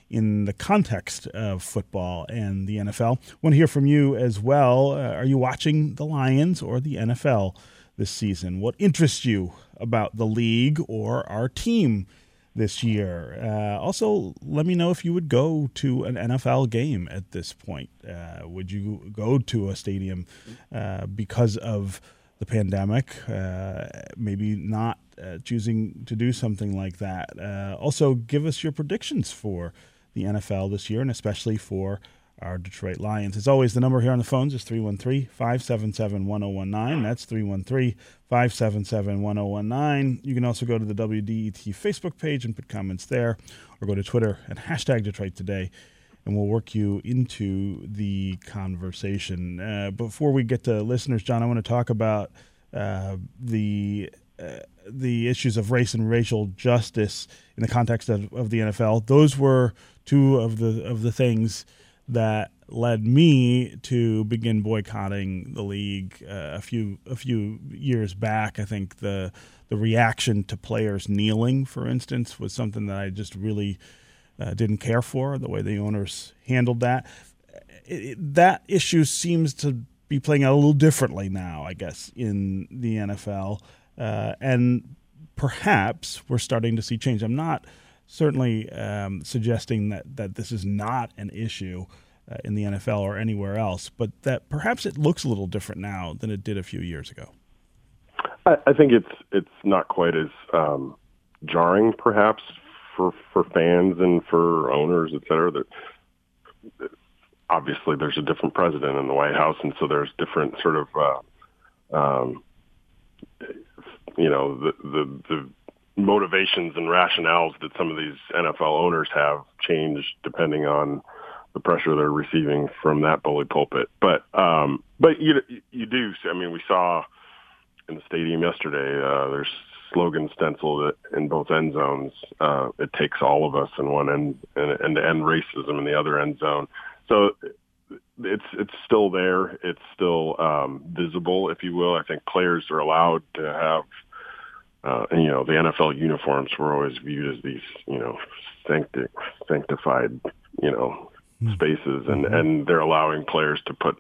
in 0.10 0.46
the 0.46 0.54
context 0.54 1.28
of 1.28 1.64
football 1.64 2.26
and 2.30 2.68
the 2.68 2.78
NFL. 2.78 3.20
Want 3.42 3.54
to 3.54 3.58
hear 3.58 3.68
from 3.68 3.86
you 3.86 4.16
as 4.16 4.40
well. 4.40 4.92
Uh, 4.92 5.14
are 5.14 5.26
you 5.26 5.38
watching 5.38 5.96
the 5.96 6.06
Lions 6.06 6.62
or 6.62 6.80
the 6.80 6.96
NFL 6.96 7.56
this 7.98 8.12
season? 8.12 8.60
What 8.60 8.76
interests 8.80 9.26
you 9.26 9.54
about 9.78 10.16
the 10.16 10.26
league 10.26 10.80
or 10.88 11.28
our 11.30 11.50
team 11.50 12.08
this 12.56 12.84
year? 12.84 13.40
Uh, 13.42 13.80
also, 13.80 14.34
let 14.42 14.66
me 14.66 14.76
know 14.76 14.92
if 14.92 15.04
you 15.04 15.14
would 15.14 15.30
go 15.30 15.70
to 15.76 16.04
an 16.04 16.16
NFL 16.16 16.70
game 16.70 17.08
at 17.12 17.32
this 17.32 17.54
point. 17.54 17.90
Uh, 18.08 18.48
would 18.48 18.72
you 18.72 19.12
go 19.12 19.40
to 19.40 19.70
a 19.70 19.76
stadium 19.76 20.26
uh, 20.74 21.06
because 21.08 21.58
of 21.58 22.02
the 22.40 22.46
pandemic? 22.46 23.16
Uh, 23.30 23.88
maybe 24.18 24.56
not 24.56 25.00
uh, 25.22 25.38
choosing 25.44 26.04
to 26.06 26.16
do 26.16 26.32
something 26.32 26.76
like 26.76 26.98
that. 26.98 27.30
also, 27.80 28.16
give 28.16 28.46
us 28.46 28.64
your 28.64 28.72
predictions 28.72 29.32
for 29.32 29.74
the 30.14 30.24
NFL 30.24 30.72
this 30.72 30.90
year, 30.90 31.02
and 31.02 31.12
especially 31.12 31.58
for 31.58 32.00
our 32.42 32.58
Detroit 32.58 33.00
Lions. 33.00 33.38
As 33.38 33.48
always, 33.48 33.74
the 33.74 33.80
number 33.80 34.02
here 34.02 34.12
on 34.12 34.18
the 34.18 34.24
phones 34.24 34.54
is 34.54 34.64
313 34.64 35.28
577 35.28 36.26
1019. 36.26 37.04
That's 37.04 37.26
313 37.26 37.96
577 38.30 39.22
1019. 39.22 40.22
You 40.24 40.34
can 40.34 40.46
also 40.46 40.66
go 40.66 40.78
to 40.78 40.86
the 40.86 40.94
WDET 40.94 41.70
Facebook 41.70 42.18
page 42.18 42.46
and 42.46 42.56
put 42.56 42.68
comments 42.68 43.06
there, 43.06 43.38
or 43.82 43.88
go 43.88 43.96
to 43.96 44.04
Twitter 44.04 44.40
and 44.48 44.60
hashtag 44.60 45.04
Detroit 45.04 45.36
Today, 45.36 45.72
and 46.26 46.36
we'll 46.36 46.48
work 46.48 46.76
you 46.76 47.02
into 47.04 47.86
the 47.88 48.38
conversation. 48.46 49.60
Uh, 49.60 49.92
before 49.92 50.32
we 50.32 50.44
get 50.44 50.64
to 50.64 50.82
listeners, 50.82 51.24
John, 51.24 51.44
I 51.44 51.46
want 51.46 51.58
to 51.58 51.70
talk 51.70 51.90
about 51.90 52.32
uh, 52.74 53.18
the. 53.40 54.10
Uh, 54.40 54.60
the 54.88 55.28
issues 55.28 55.58
of 55.58 55.72
race 55.72 55.94
and 55.94 56.10
racial 56.10 56.48
justice 56.48 57.28
in 57.56 57.62
the 57.62 57.70
context 57.70 58.10
of, 58.10 58.32
of 58.34 58.50
the 58.50 58.60
NFL. 58.60 59.08
Those 59.08 59.38
were 59.38 59.74
two 60.06 60.38
of 60.40 60.58
the 60.58 60.84
of 60.86 61.02
the 61.02 61.12
things 61.12 61.66
that 62.08 62.52
led 62.68 63.06
me 63.06 63.76
to 63.84 64.24
begin 64.26 64.62
boycotting 64.62 65.54
the 65.54 65.64
league 65.64 66.24
uh, 66.28 66.52
a 66.54 66.62
few 66.62 67.00
a 67.06 67.16
few 67.16 67.60
years 67.70 68.14
back. 68.14 68.60
I 68.60 68.66
think 68.66 68.98
the 68.98 69.32
the 69.70 69.78
reaction 69.78 70.44
to 70.46 70.58
players 70.58 71.10
kneeling, 71.10 71.66
for 71.66 71.88
instance, 71.88 72.40
was 72.40 72.54
something 72.54 72.86
that 72.88 72.98
I 72.98 73.10
just 73.10 73.36
really 73.36 73.80
uh, 74.40 74.54
didn't 74.54 74.78
care 74.78 75.02
for. 75.02 75.38
The 75.38 75.50
way 75.50 75.62
the 75.62 75.80
owners 75.80 76.34
handled 76.48 76.80
that, 76.82 77.06
it, 77.86 78.04
it, 78.04 78.34
that 78.36 78.64
issue 78.68 79.04
seems 79.04 79.54
to 79.56 79.84
be 80.08 80.20
playing 80.20 80.44
out 80.44 80.54
a 80.54 80.56
little 80.56 80.74
differently 80.74 81.30
now. 81.30 81.64
I 81.64 81.74
guess 81.74 82.12
in 82.16 82.68
the 82.70 82.98
NFL, 82.98 83.62
uh, 83.98 84.34
and 84.40 84.96
perhaps 85.36 86.22
we're 86.28 86.38
starting 86.38 86.76
to 86.76 86.82
see 86.82 86.98
change. 86.98 87.24
I'm 87.24 87.36
not 87.36 87.66
certainly 88.08 88.70
um, 88.72 89.24
suggesting 89.24 89.90
that, 89.90 90.16
that 90.16 90.36
this 90.36 90.52
is 90.52 90.66
not 90.66 91.12
an 91.18 91.30
issue 91.32 91.86
uh, 92.32 92.38
in 92.44 92.56
the 92.56 92.64
NFL 92.64 93.00
or 93.00 93.18
anywhere 93.18 93.58
else, 93.58 93.90
but 93.90 94.12
that 94.24 94.50
perhaps 94.50 94.86
it 94.86 94.98
looks 94.98 95.24
a 95.24 95.28
little 95.28 95.48
different 95.48 95.82
now 95.82 96.16
than 96.20 96.30
it 96.30 96.44
did 96.44 96.58
a 96.58 96.64
few 96.64 96.80
years 96.80 97.12
ago. 97.12 97.32
I, 98.46 98.58
I 98.68 98.74
think 98.74 98.92
it's 98.92 99.22
it's 99.32 99.48
not 99.64 99.88
quite 99.88 100.16
as 100.16 100.30
um, 100.54 100.96
jarring, 101.46 101.94
perhaps, 101.98 102.44
for 102.96 103.14
for 103.32 103.44
fans 103.46 104.00
and 104.00 104.24
for 104.26 104.72
owners, 104.72 105.12
et 105.14 105.22
cetera. 105.28 105.52
That 105.52 105.68
obviously 107.50 107.96
there's 107.98 108.18
a 108.18 108.22
different 108.22 108.54
president 108.54 108.98
in 108.98 109.08
the 109.08 109.14
White 109.14 109.36
House, 109.36 109.58
and 109.64 109.74
so 109.80 109.88
there's 109.88 110.10
different 110.18 110.56
sort 110.62 110.76
of 110.76 110.88
uh, 110.96 111.98
um, 111.98 112.44
you 114.18 114.30
know 114.30 114.56
the 114.56 114.74
the 114.84 115.20
the 115.30 115.50
motivations 115.96 116.74
and 116.76 116.88
rationales 116.88 117.60
that 117.62 117.72
some 117.78 117.92
of 117.92 117.98
these 117.98 118.18
NFL 118.34 118.62
owners 118.62 119.08
have 119.14 119.44
changed 119.60 120.08
depending 120.24 120.66
on 120.66 121.02
the 121.54 121.60
pressure 121.60 121.96
they're 121.96 122.12
receiving 122.12 122.68
from 122.82 123.02
that 123.02 123.22
bully 123.22 123.46
pulpit. 123.46 123.88
But 124.02 124.26
um, 124.34 124.84
but 125.00 125.22
you 125.22 125.36
you 125.72 125.86
do. 125.86 126.14
I 126.26 126.34
mean, 126.34 126.52
we 126.52 126.62
saw 126.68 127.04
in 127.88 127.96
the 127.96 128.02
stadium 128.08 128.42
yesterday. 128.42 129.06
Uh, 129.06 129.30
there's 129.30 129.50
slogan 129.94 130.30
stenciled 130.34 130.94
in 131.16 131.28
both 131.28 131.52
end 131.52 131.74
zones. 131.74 132.12
Uh, 132.40 132.70
it 132.80 132.92
takes 132.94 133.20
all 133.22 133.48
of 133.48 133.56
us 133.56 133.70
in 133.78 133.92
one 133.92 134.10
end 134.10 134.40
and, 134.56 134.72
and 134.82 134.98
end 134.98 135.22
racism 135.22 135.78
in 135.78 135.86
the 135.86 135.98
other 135.98 136.20
end 136.20 136.40
zone. 136.40 136.68
So 137.08 137.32
it's 138.20 138.44
it's 138.54 138.74
still 138.86 139.10
there. 139.10 139.60
It's 139.64 139.82
still 139.94 140.36
um, 140.40 140.84
visible, 140.92 141.50
if 141.50 141.64
you 141.64 141.76
will. 141.76 141.96
I 141.96 142.04
think 142.04 142.26
players 142.26 142.66
are 142.70 142.80
allowed 142.80 143.24
to 143.36 143.42
have 143.42 143.84
uh, 144.84 145.06
and 145.12 145.24
you 145.24 145.30
know 145.30 145.44
the 145.44 145.54
NFL 145.54 145.98
uniforms 145.98 146.52
were 146.60 146.74
always 146.74 146.98
viewed 146.98 147.38
as 147.38 147.44
these 147.44 147.62
you 147.88 147.98
know 147.98 148.18
sancti- 148.68 149.08
sanctified 149.48 150.20
you 150.62 150.72
know 150.72 151.12
hmm. 151.40 151.54
spaces, 151.54 152.06
and 152.08 152.26
mm-hmm. 152.26 152.34
and 152.34 152.68
they're 152.68 152.80
allowing 152.80 153.26
players 153.26 153.62
to 153.66 153.74
put 153.74 153.98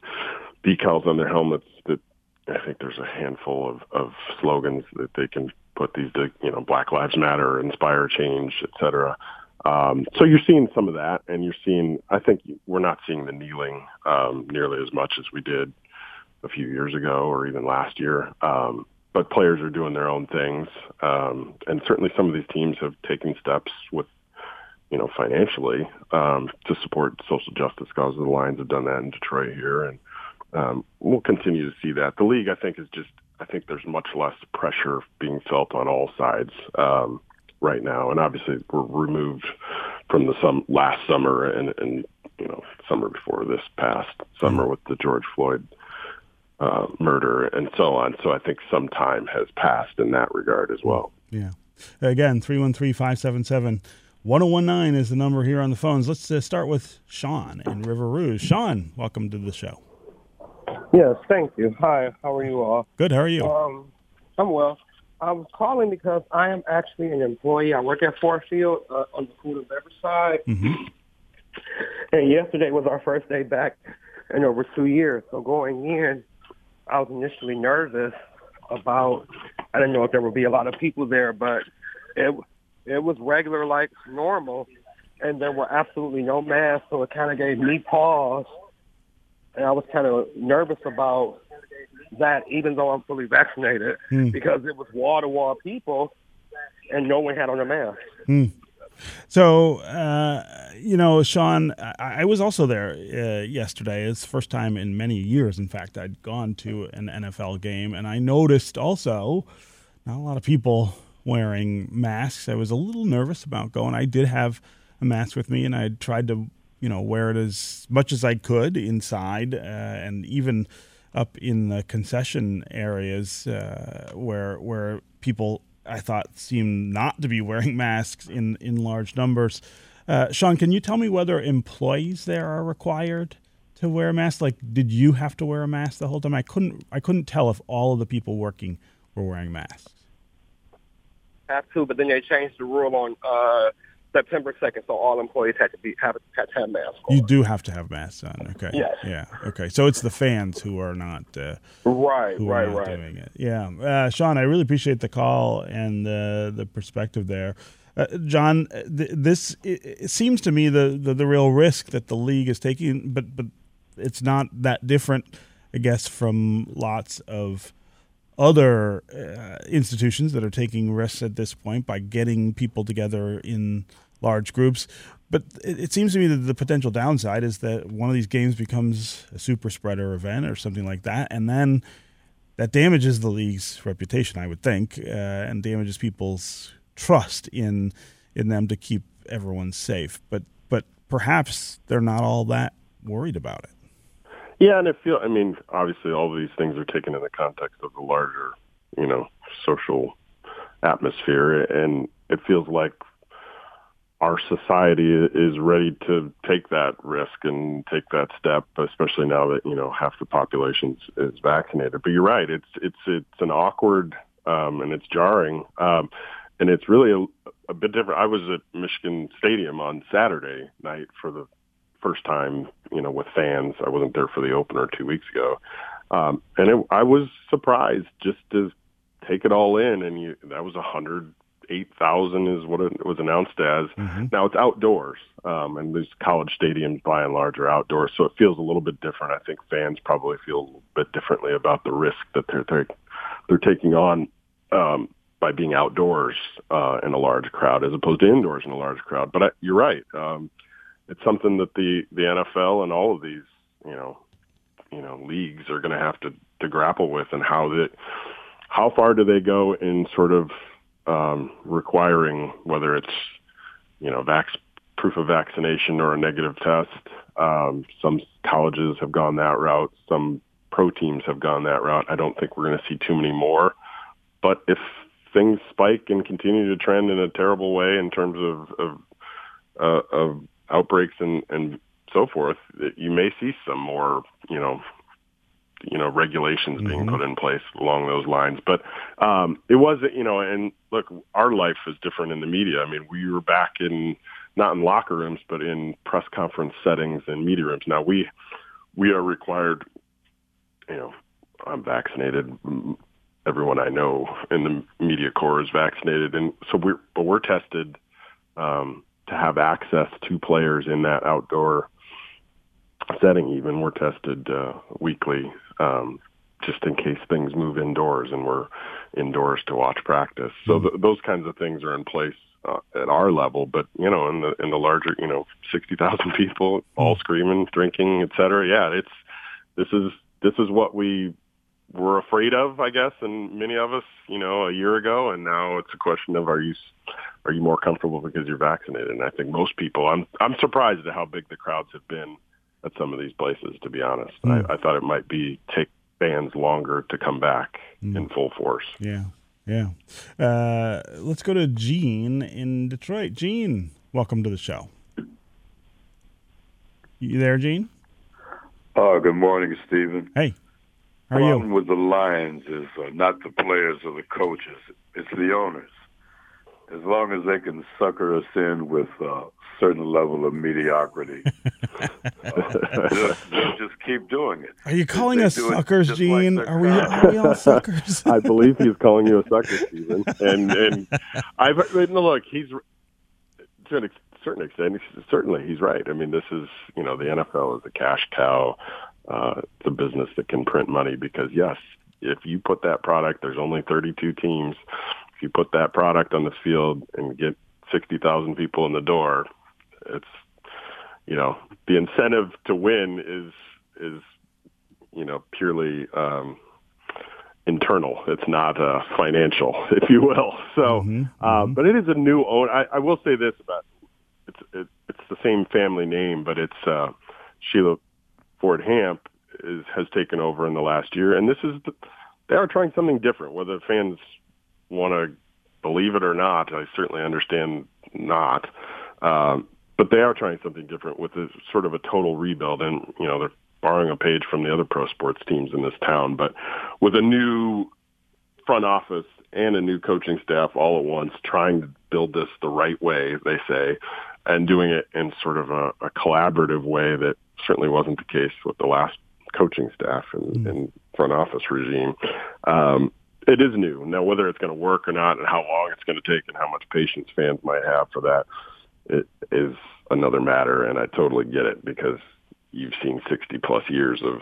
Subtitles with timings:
[0.65, 1.99] decals on their helmets that
[2.47, 6.61] I think there's a handful of of slogans that they can put these you know
[6.61, 9.17] Black Lives Matter, inspire change, et cetera.
[9.65, 12.01] Um, so you're seeing some of that, and you're seeing.
[12.09, 15.71] I think we're not seeing the kneeling um, nearly as much as we did
[16.43, 18.31] a few years ago, or even last year.
[18.41, 20.67] Um, but players are doing their own things,
[21.01, 24.07] um, and certainly some of these teams have taken steps with,
[24.89, 28.17] you know, financially um, to support social justice causes.
[28.17, 29.99] The Lions have done that in Detroit here, and
[30.53, 32.15] um, we'll continue to see that.
[32.17, 33.09] The league, I think, is just.
[33.39, 37.19] I think there's much less pressure being felt on all sides um,
[37.63, 39.47] right now, and obviously we're removed
[40.09, 42.05] from the some last summer and, and
[42.37, 45.65] you know summer before this past summer with the George Floyd
[46.59, 48.15] uh, murder and so on.
[48.21, 51.11] So I think some time has passed in that regard as well.
[51.29, 51.51] Yeah.
[52.01, 53.81] Again, 313 577
[54.23, 56.07] 1019 is the number here on the phones.
[56.07, 58.41] Let's uh, start with Sean in River Rouge.
[58.41, 59.81] Sean, welcome to the show.
[60.93, 61.75] Yes, thank you.
[61.79, 62.87] Hi, how are you all?
[62.97, 63.43] Good, how are you?
[63.45, 63.91] Um,
[64.37, 64.77] I'm well.
[65.21, 67.73] I'm calling because I am actually an employee.
[67.73, 70.39] I work at Ford Field uh, on the food and beverage side.
[70.47, 70.73] Mm-hmm.
[72.11, 73.77] And yesterday was our first day back
[74.33, 75.23] in over two years.
[75.31, 76.23] So going in,
[76.87, 78.13] I was initially nervous
[78.69, 79.27] about.
[79.73, 81.63] I didn't know if there would be a lot of people there, but
[82.15, 82.35] it
[82.85, 84.67] it was regular like normal,
[85.21, 86.87] and there were absolutely no masks.
[86.89, 88.45] So it kind of gave me pause,
[89.55, 91.39] and I was kind of nervous about
[92.19, 94.29] that, even though I'm fully vaccinated, Hmm.
[94.29, 96.13] because it was wall to wall people,
[96.91, 97.99] and no one had on a mask.
[99.27, 100.43] So, uh,
[100.79, 104.03] you know, Sean, I, I was also there uh, yesterday.
[104.03, 107.93] It's the first time in many years, in fact, I'd gone to an NFL game,
[107.93, 109.45] and I noticed also
[110.05, 110.93] not a lot of people
[111.25, 112.47] wearing masks.
[112.47, 113.95] I was a little nervous about going.
[113.95, 114.61] I did have
[115.01, 116.47] a mask with me, and I tried to,
[116.79, 120.67] you know, wear it as much as I could inside, uh, and even
[121.13, 127.41] up in the concession areas uh, where where people I thought seemed not to be
[127.41, 129.61] wearing masks in in large numbers.
[130.07, 133.37] Uh, Sean, can you tell me whether employees there are required
[133.75, 134.41] to wear a mask?
[134.41, 136.33] Like, did you have to wear a mask the whole time?
[136.33, 138.79] I couldn't I couldn't tell if all of the people working
[139.15, 139.91] were wearing masks.
[141.49, 143.71] Have to, but then they changed the rule on uh,
[144.13, 146.99] September second, so all employees had to be have had to have masks.
[147.09, 147.17] On.
[147.17, 148.53] You do have to have masks on.
[148.55, 148.69] Okay.
[148.73, 148.95] Yes.
[149.03, 149.25] Yeah.
[149.45, 149.67] Okay.
[149.69, 151.23] So it's the fans who are not.
[151.35, 151.55] Uh,
[151.85, 152.95] Right, who right, are not right.
[152.95, 153.31] doing it.
[153.35, 157.55] Yeah, uh, Sean, I really appreciate the call and uh, the perspective there.
[157.97, 159.55] Uh, John, uh, th- this
[160.05, 163.47] seems to me the, the the real risk that the league is taking, but but
[163.97, 165.25] it's not that different,
[165.73, 167.73] I guess, from lots of
[168.37, 173.85] other uh, institutions that are taking risks at this point by getting people together in
[174.23, 174.87] large groups.
[175.29, 178.27] But it, it seems to me that the potential downside is that one of these
[178.27, 181.83] games becomes a super spreader event or something like that, and then
[182.57, 187.91] that damages the league's reputation, I would think, uh, and damages people's trust in
[188.35, 190.21] in them to keep everyone safe.
[190.29, 193.71] But but perhaps they're not all that worried about it.
[194.59, 195.19] Yeah, and it feel.
[195.21, 198.51] I mean, obviously, all of these things are taken in the context of the larger,
[198.97, 199.27] you know,
[199.65, 200.17] social
[200.83, 202.93] atmosphere, and it feels like
[204.23, 209.59] our society is ready to take that risk and take that step, especially now that
[209.65, 212.01] you know half the population is vaccinated.
[212.01, 216.09] But you're right; it's it's it's an awkward um, and it's jarring, um,
[216.57, 218.17] and it's really a, a bit different.
[218.17, 221.45] I was at Michigan Stadium on Saturday night for the
[222.01, 223.75] first time, you know, with fans.
[223.85, 225.59] I wasn't there for the opener two weeks ago,
[226.11, 228.71] um, and it, I was surprised just to
[229.27, 230.01] take it all in.
[230.01, 231.33] And you, that was a hundred
[231.69, 233.85] eight thousand is what it was announced as.
[234.31, 238.33] Now it's outdoors, um, and these college stadiums by and large are outdoors, so it
[238.37, 239.33] feels a little bit different.
[239.33, 242.87] I think fans probably feel a little bit differently about the risk that they're they're,
[243.47, 244.27] they're taking on.
[244.71, 246.37] Um, by being outdoors
[246.71, 249.49] uh, in a large crowd as opposed to indoors in a large crowd, but I,
[249.59, 250.01] you're right.
[250.13, 250.49] Um,
[251.09, 253.43] it's something that the the NFL and all of these
[253.85, 254.17] you know
[254.91, 257.89] you know leagues are going to have to to grapple with and how that
[258.69, 260.49] how far do they go in sort of
[261.07, 263.13] um, requiring whether it's
[263.99, 264.45] you know vax
[264.97, 266.89] proof of vaccination or a negative test.
[267.35, 269.91] Um, some colleges have gone that route.
[270.07, 272.05] Some pro teams have gone that route.
[272.09, 273.73] I don't think we're going to see too many more.
[274.41, 274.77] But if
[275.33, 279.01] things spike and continue to trend in a terrible way in terms of of,
[279.79, 281.79] uh, of outbreaks and and
[282.13, 282.57] so forth,
[282.95, 284.81] you may see some more, you know,
[285.83, 288.59] you know, regulations being put in place along those lines.
[288.65, 288.81] But
[289.23, 292.79] um, it was, you know, and look, our life is different in the media.
[292.79, 294.15] I mean, we were back in
[294.55, 297.83] not in locker rooms, but in press conference settings and media rooms.
[297.87, 298.29] Now we
[298.95, 299.83] we are required,
[300.87, 301.13] you know,
[301.65, 302.57] I'm vaccinated.
[303.45, 307.97] Everyone I know in the media corps is vaccinated, and so we're but we're tested
[308.57, 311.89] um, to have access to players in that outdoor
[313.21, 313.49] setting.
[313.49, 316.19] Even we're tested uh, weekly, um,
[316.63, 318.67] just in case things move indoors, and we're
[319.17, 320.51] indoors to watch practice.
[320.65, 323.65] So th- those kinds of things are in place uh, at our level.
[323.65, 327.67] But you know, in the in the larger, you know, sixty thousand people all screaming,
[327.71, 328.67] drinking, et cetera.
[328.67, 329.11] Yeah, it's
[329.75, 331.33] this is this is what we
[331.93, 335.43] were afraid of, I guess, and many of us, you know, a year ago, and
[335.43, 336.73] now it's a question of are you
[337.45, 339.09] are you more comfortable because you're vaccinated?
[339.09, 342.37] And I think most people, I'm I'm surprised at how big the crowds have been
[342.83, 343.75] at some of these places.
[343.83, 347.79] To be honest, I, I thought it might be take fans longer to come back
[348.01, 348.85] in full force.
[348.99, 349.25] Yeah,
[349.65, 349.89] yeah.
[350.39, 353.33] Uh, let's go to Gene in Detroit.
[353.33, 354.89] Gene, welcome to the show.
[357.19, 357.89] You there, Gene?
[358.95, 360.29] Oh, good morning, Stephen.
[360.35, 360.53] Hey,
[361.29, 361.45] how are you?
[361.47, 364.77] The problem with the Lions is uh, not the players or the coaches;
[365.15, 365.89] it's the owners.
[366.91, 369.45] As long as they can sucker us in with a
[369.79, 371.43] certain level of mediocrity,
[371.99, 374.71] uh, just, just, keep doing it.
[374.85, 376.55] Are you calling us suckers, Gene?
[376.55, 378.23] Like are we are we all suckers?
[378.25, 380.23] I believe he's calling you a sucker, Stephen.
[380.39, 381.07] And and
[381.57, 381.77] I've
[382.09, 384.09] no, look, he's to a
[384.43, 386.03] certain extent, certainly he's right.
[386.07, 388.77] I mean, this is you know the NFL is a cash cow.
[389.27, 391.77] Uh, it's a business that can print money because yes,
[392.21, 394.75] if you put that product, there's only 32 teams
[395.43, 397.55] you put that product on the field and get
[397.91, 399.45] 60,000 people in the door,
[400.07, 400.25] it's,
[401.27, 403.53] you know, the incentive to win is,
[404.01, 404.21] is,
[405.15, 406.57] you know, purely, um,
[407.65, 408.23] internal.
[408.27, 410.53] It's not uh, financial, if you will.
[410.75, 411.73] So, mm-hmm, uh, mm-hmm.
[411.73, 412.71] but it is a new owner.
[412.71, 413.85] I, I will say this about
[414.47, 417.09] it's it, it's the same family name, but it's uh,
[417.59, 417.95] Sheila
[418.59, 419.27] Ford Hamp
[419.63, 421.93] is has taken over in the last year, and this is the,
[422.49, 423.53] they are trying something different.
[423.53, 424.17] Whether fans
[424.93, 425.35] want to
[425.81, 426.73] believe it or not.
[426.73, 428.69] I certainly understand not.
[429.21, 432.81] Um, but they are trying something different with a sort of a total rebuild.
[432.81, 433.51] And, you know, they're
[433.81, 436.53] borrowing a page from the other pro sports teams in this town, but
[437.01, 437.85] with a new
[438.65, 442.69] front office and a new coaching staff all at once, trying to build this the
[442.69, 443.97] right way, they say,
[444.45, 447.35] and doing it in sort of a, a collaborative way that
[447.67, 449.17] certainly wasn't the case with the last
[449.53, 450.69] coaching staff and, mm.
[450.69, 452.15] and front office regime.
[452.65, 453.11] Um,
[453.47, 454.05] it is new.
[454.05, 456.47] Now, whether it's going to work or not, and how long it's going to take,
[456.47, 458.45] and how much patience fans might have for that,
[459.05, 459.75] it is
[460.09, 460.83] another matter.
[460.83, 462.19] And I totally get it because
[462.71, 464.41] you've seen 60 plus years of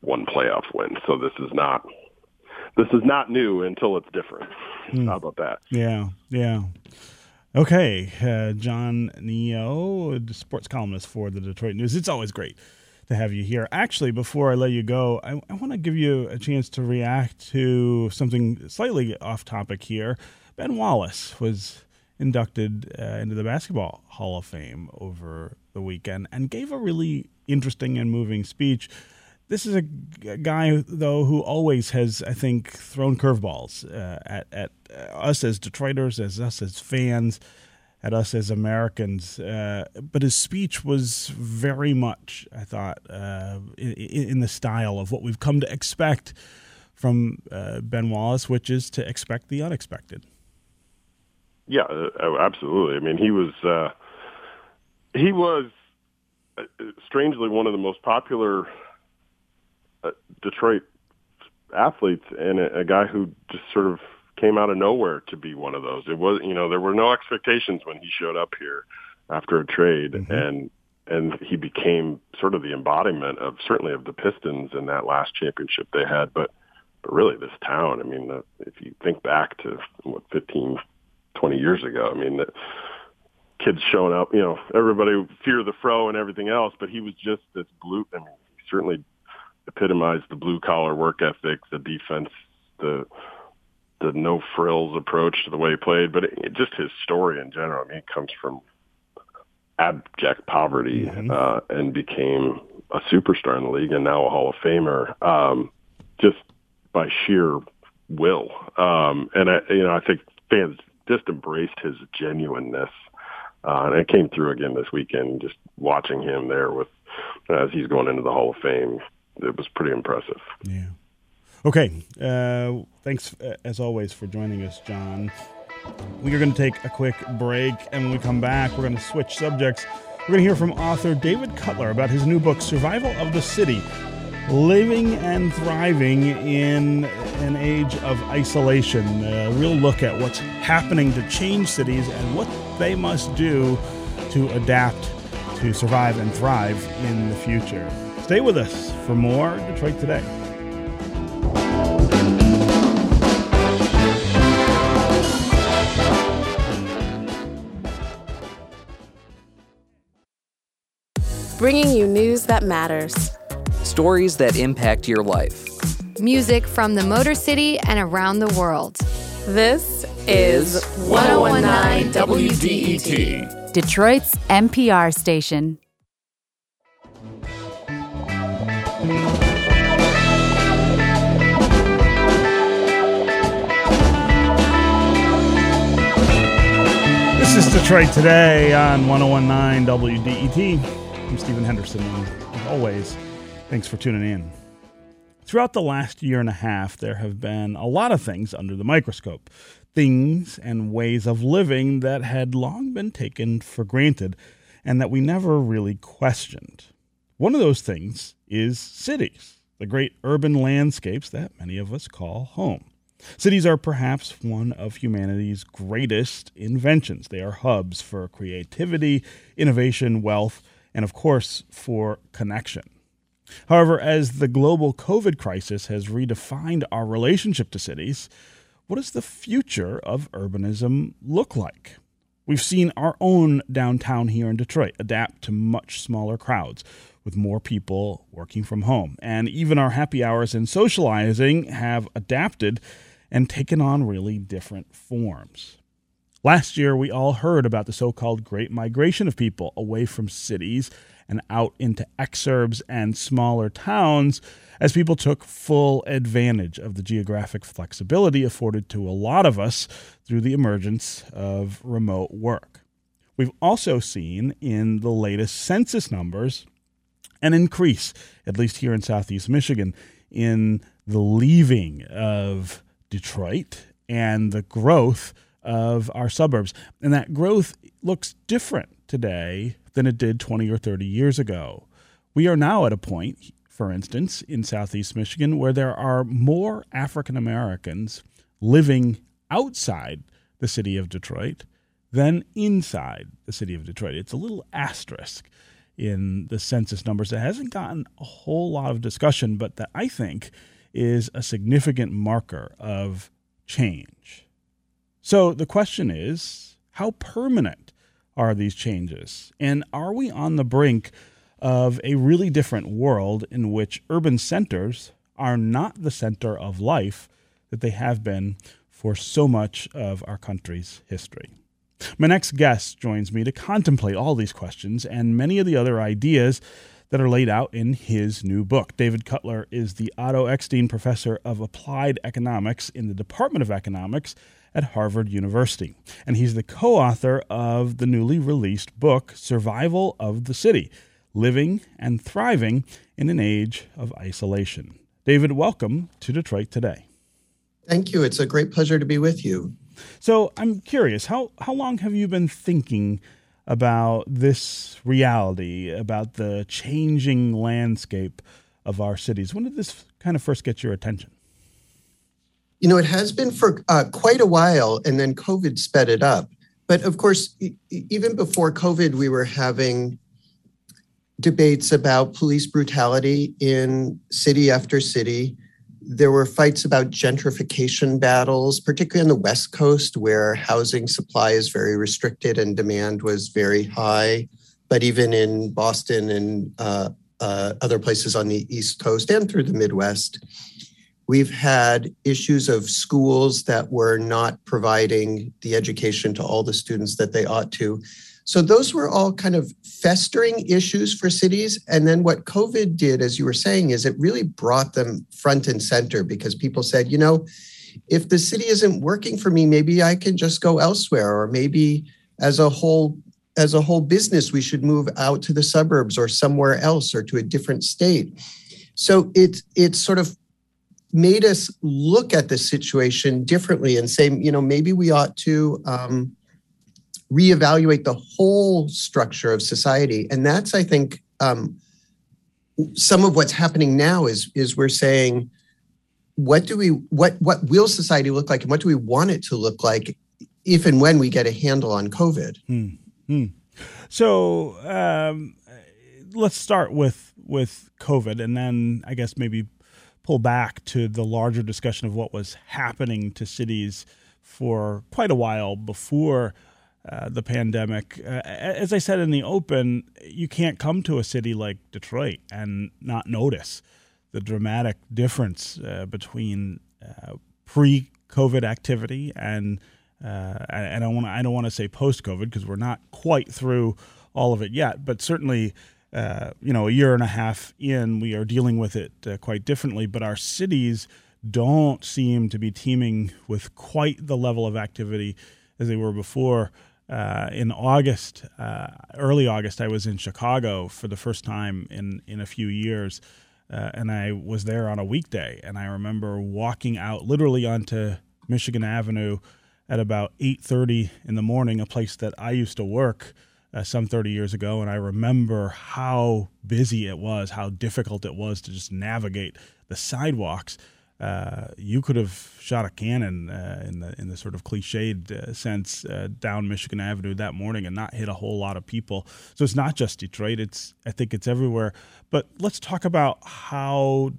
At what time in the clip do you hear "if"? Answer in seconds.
78.60-78.74, 408.08-408.28, 440.64-440.86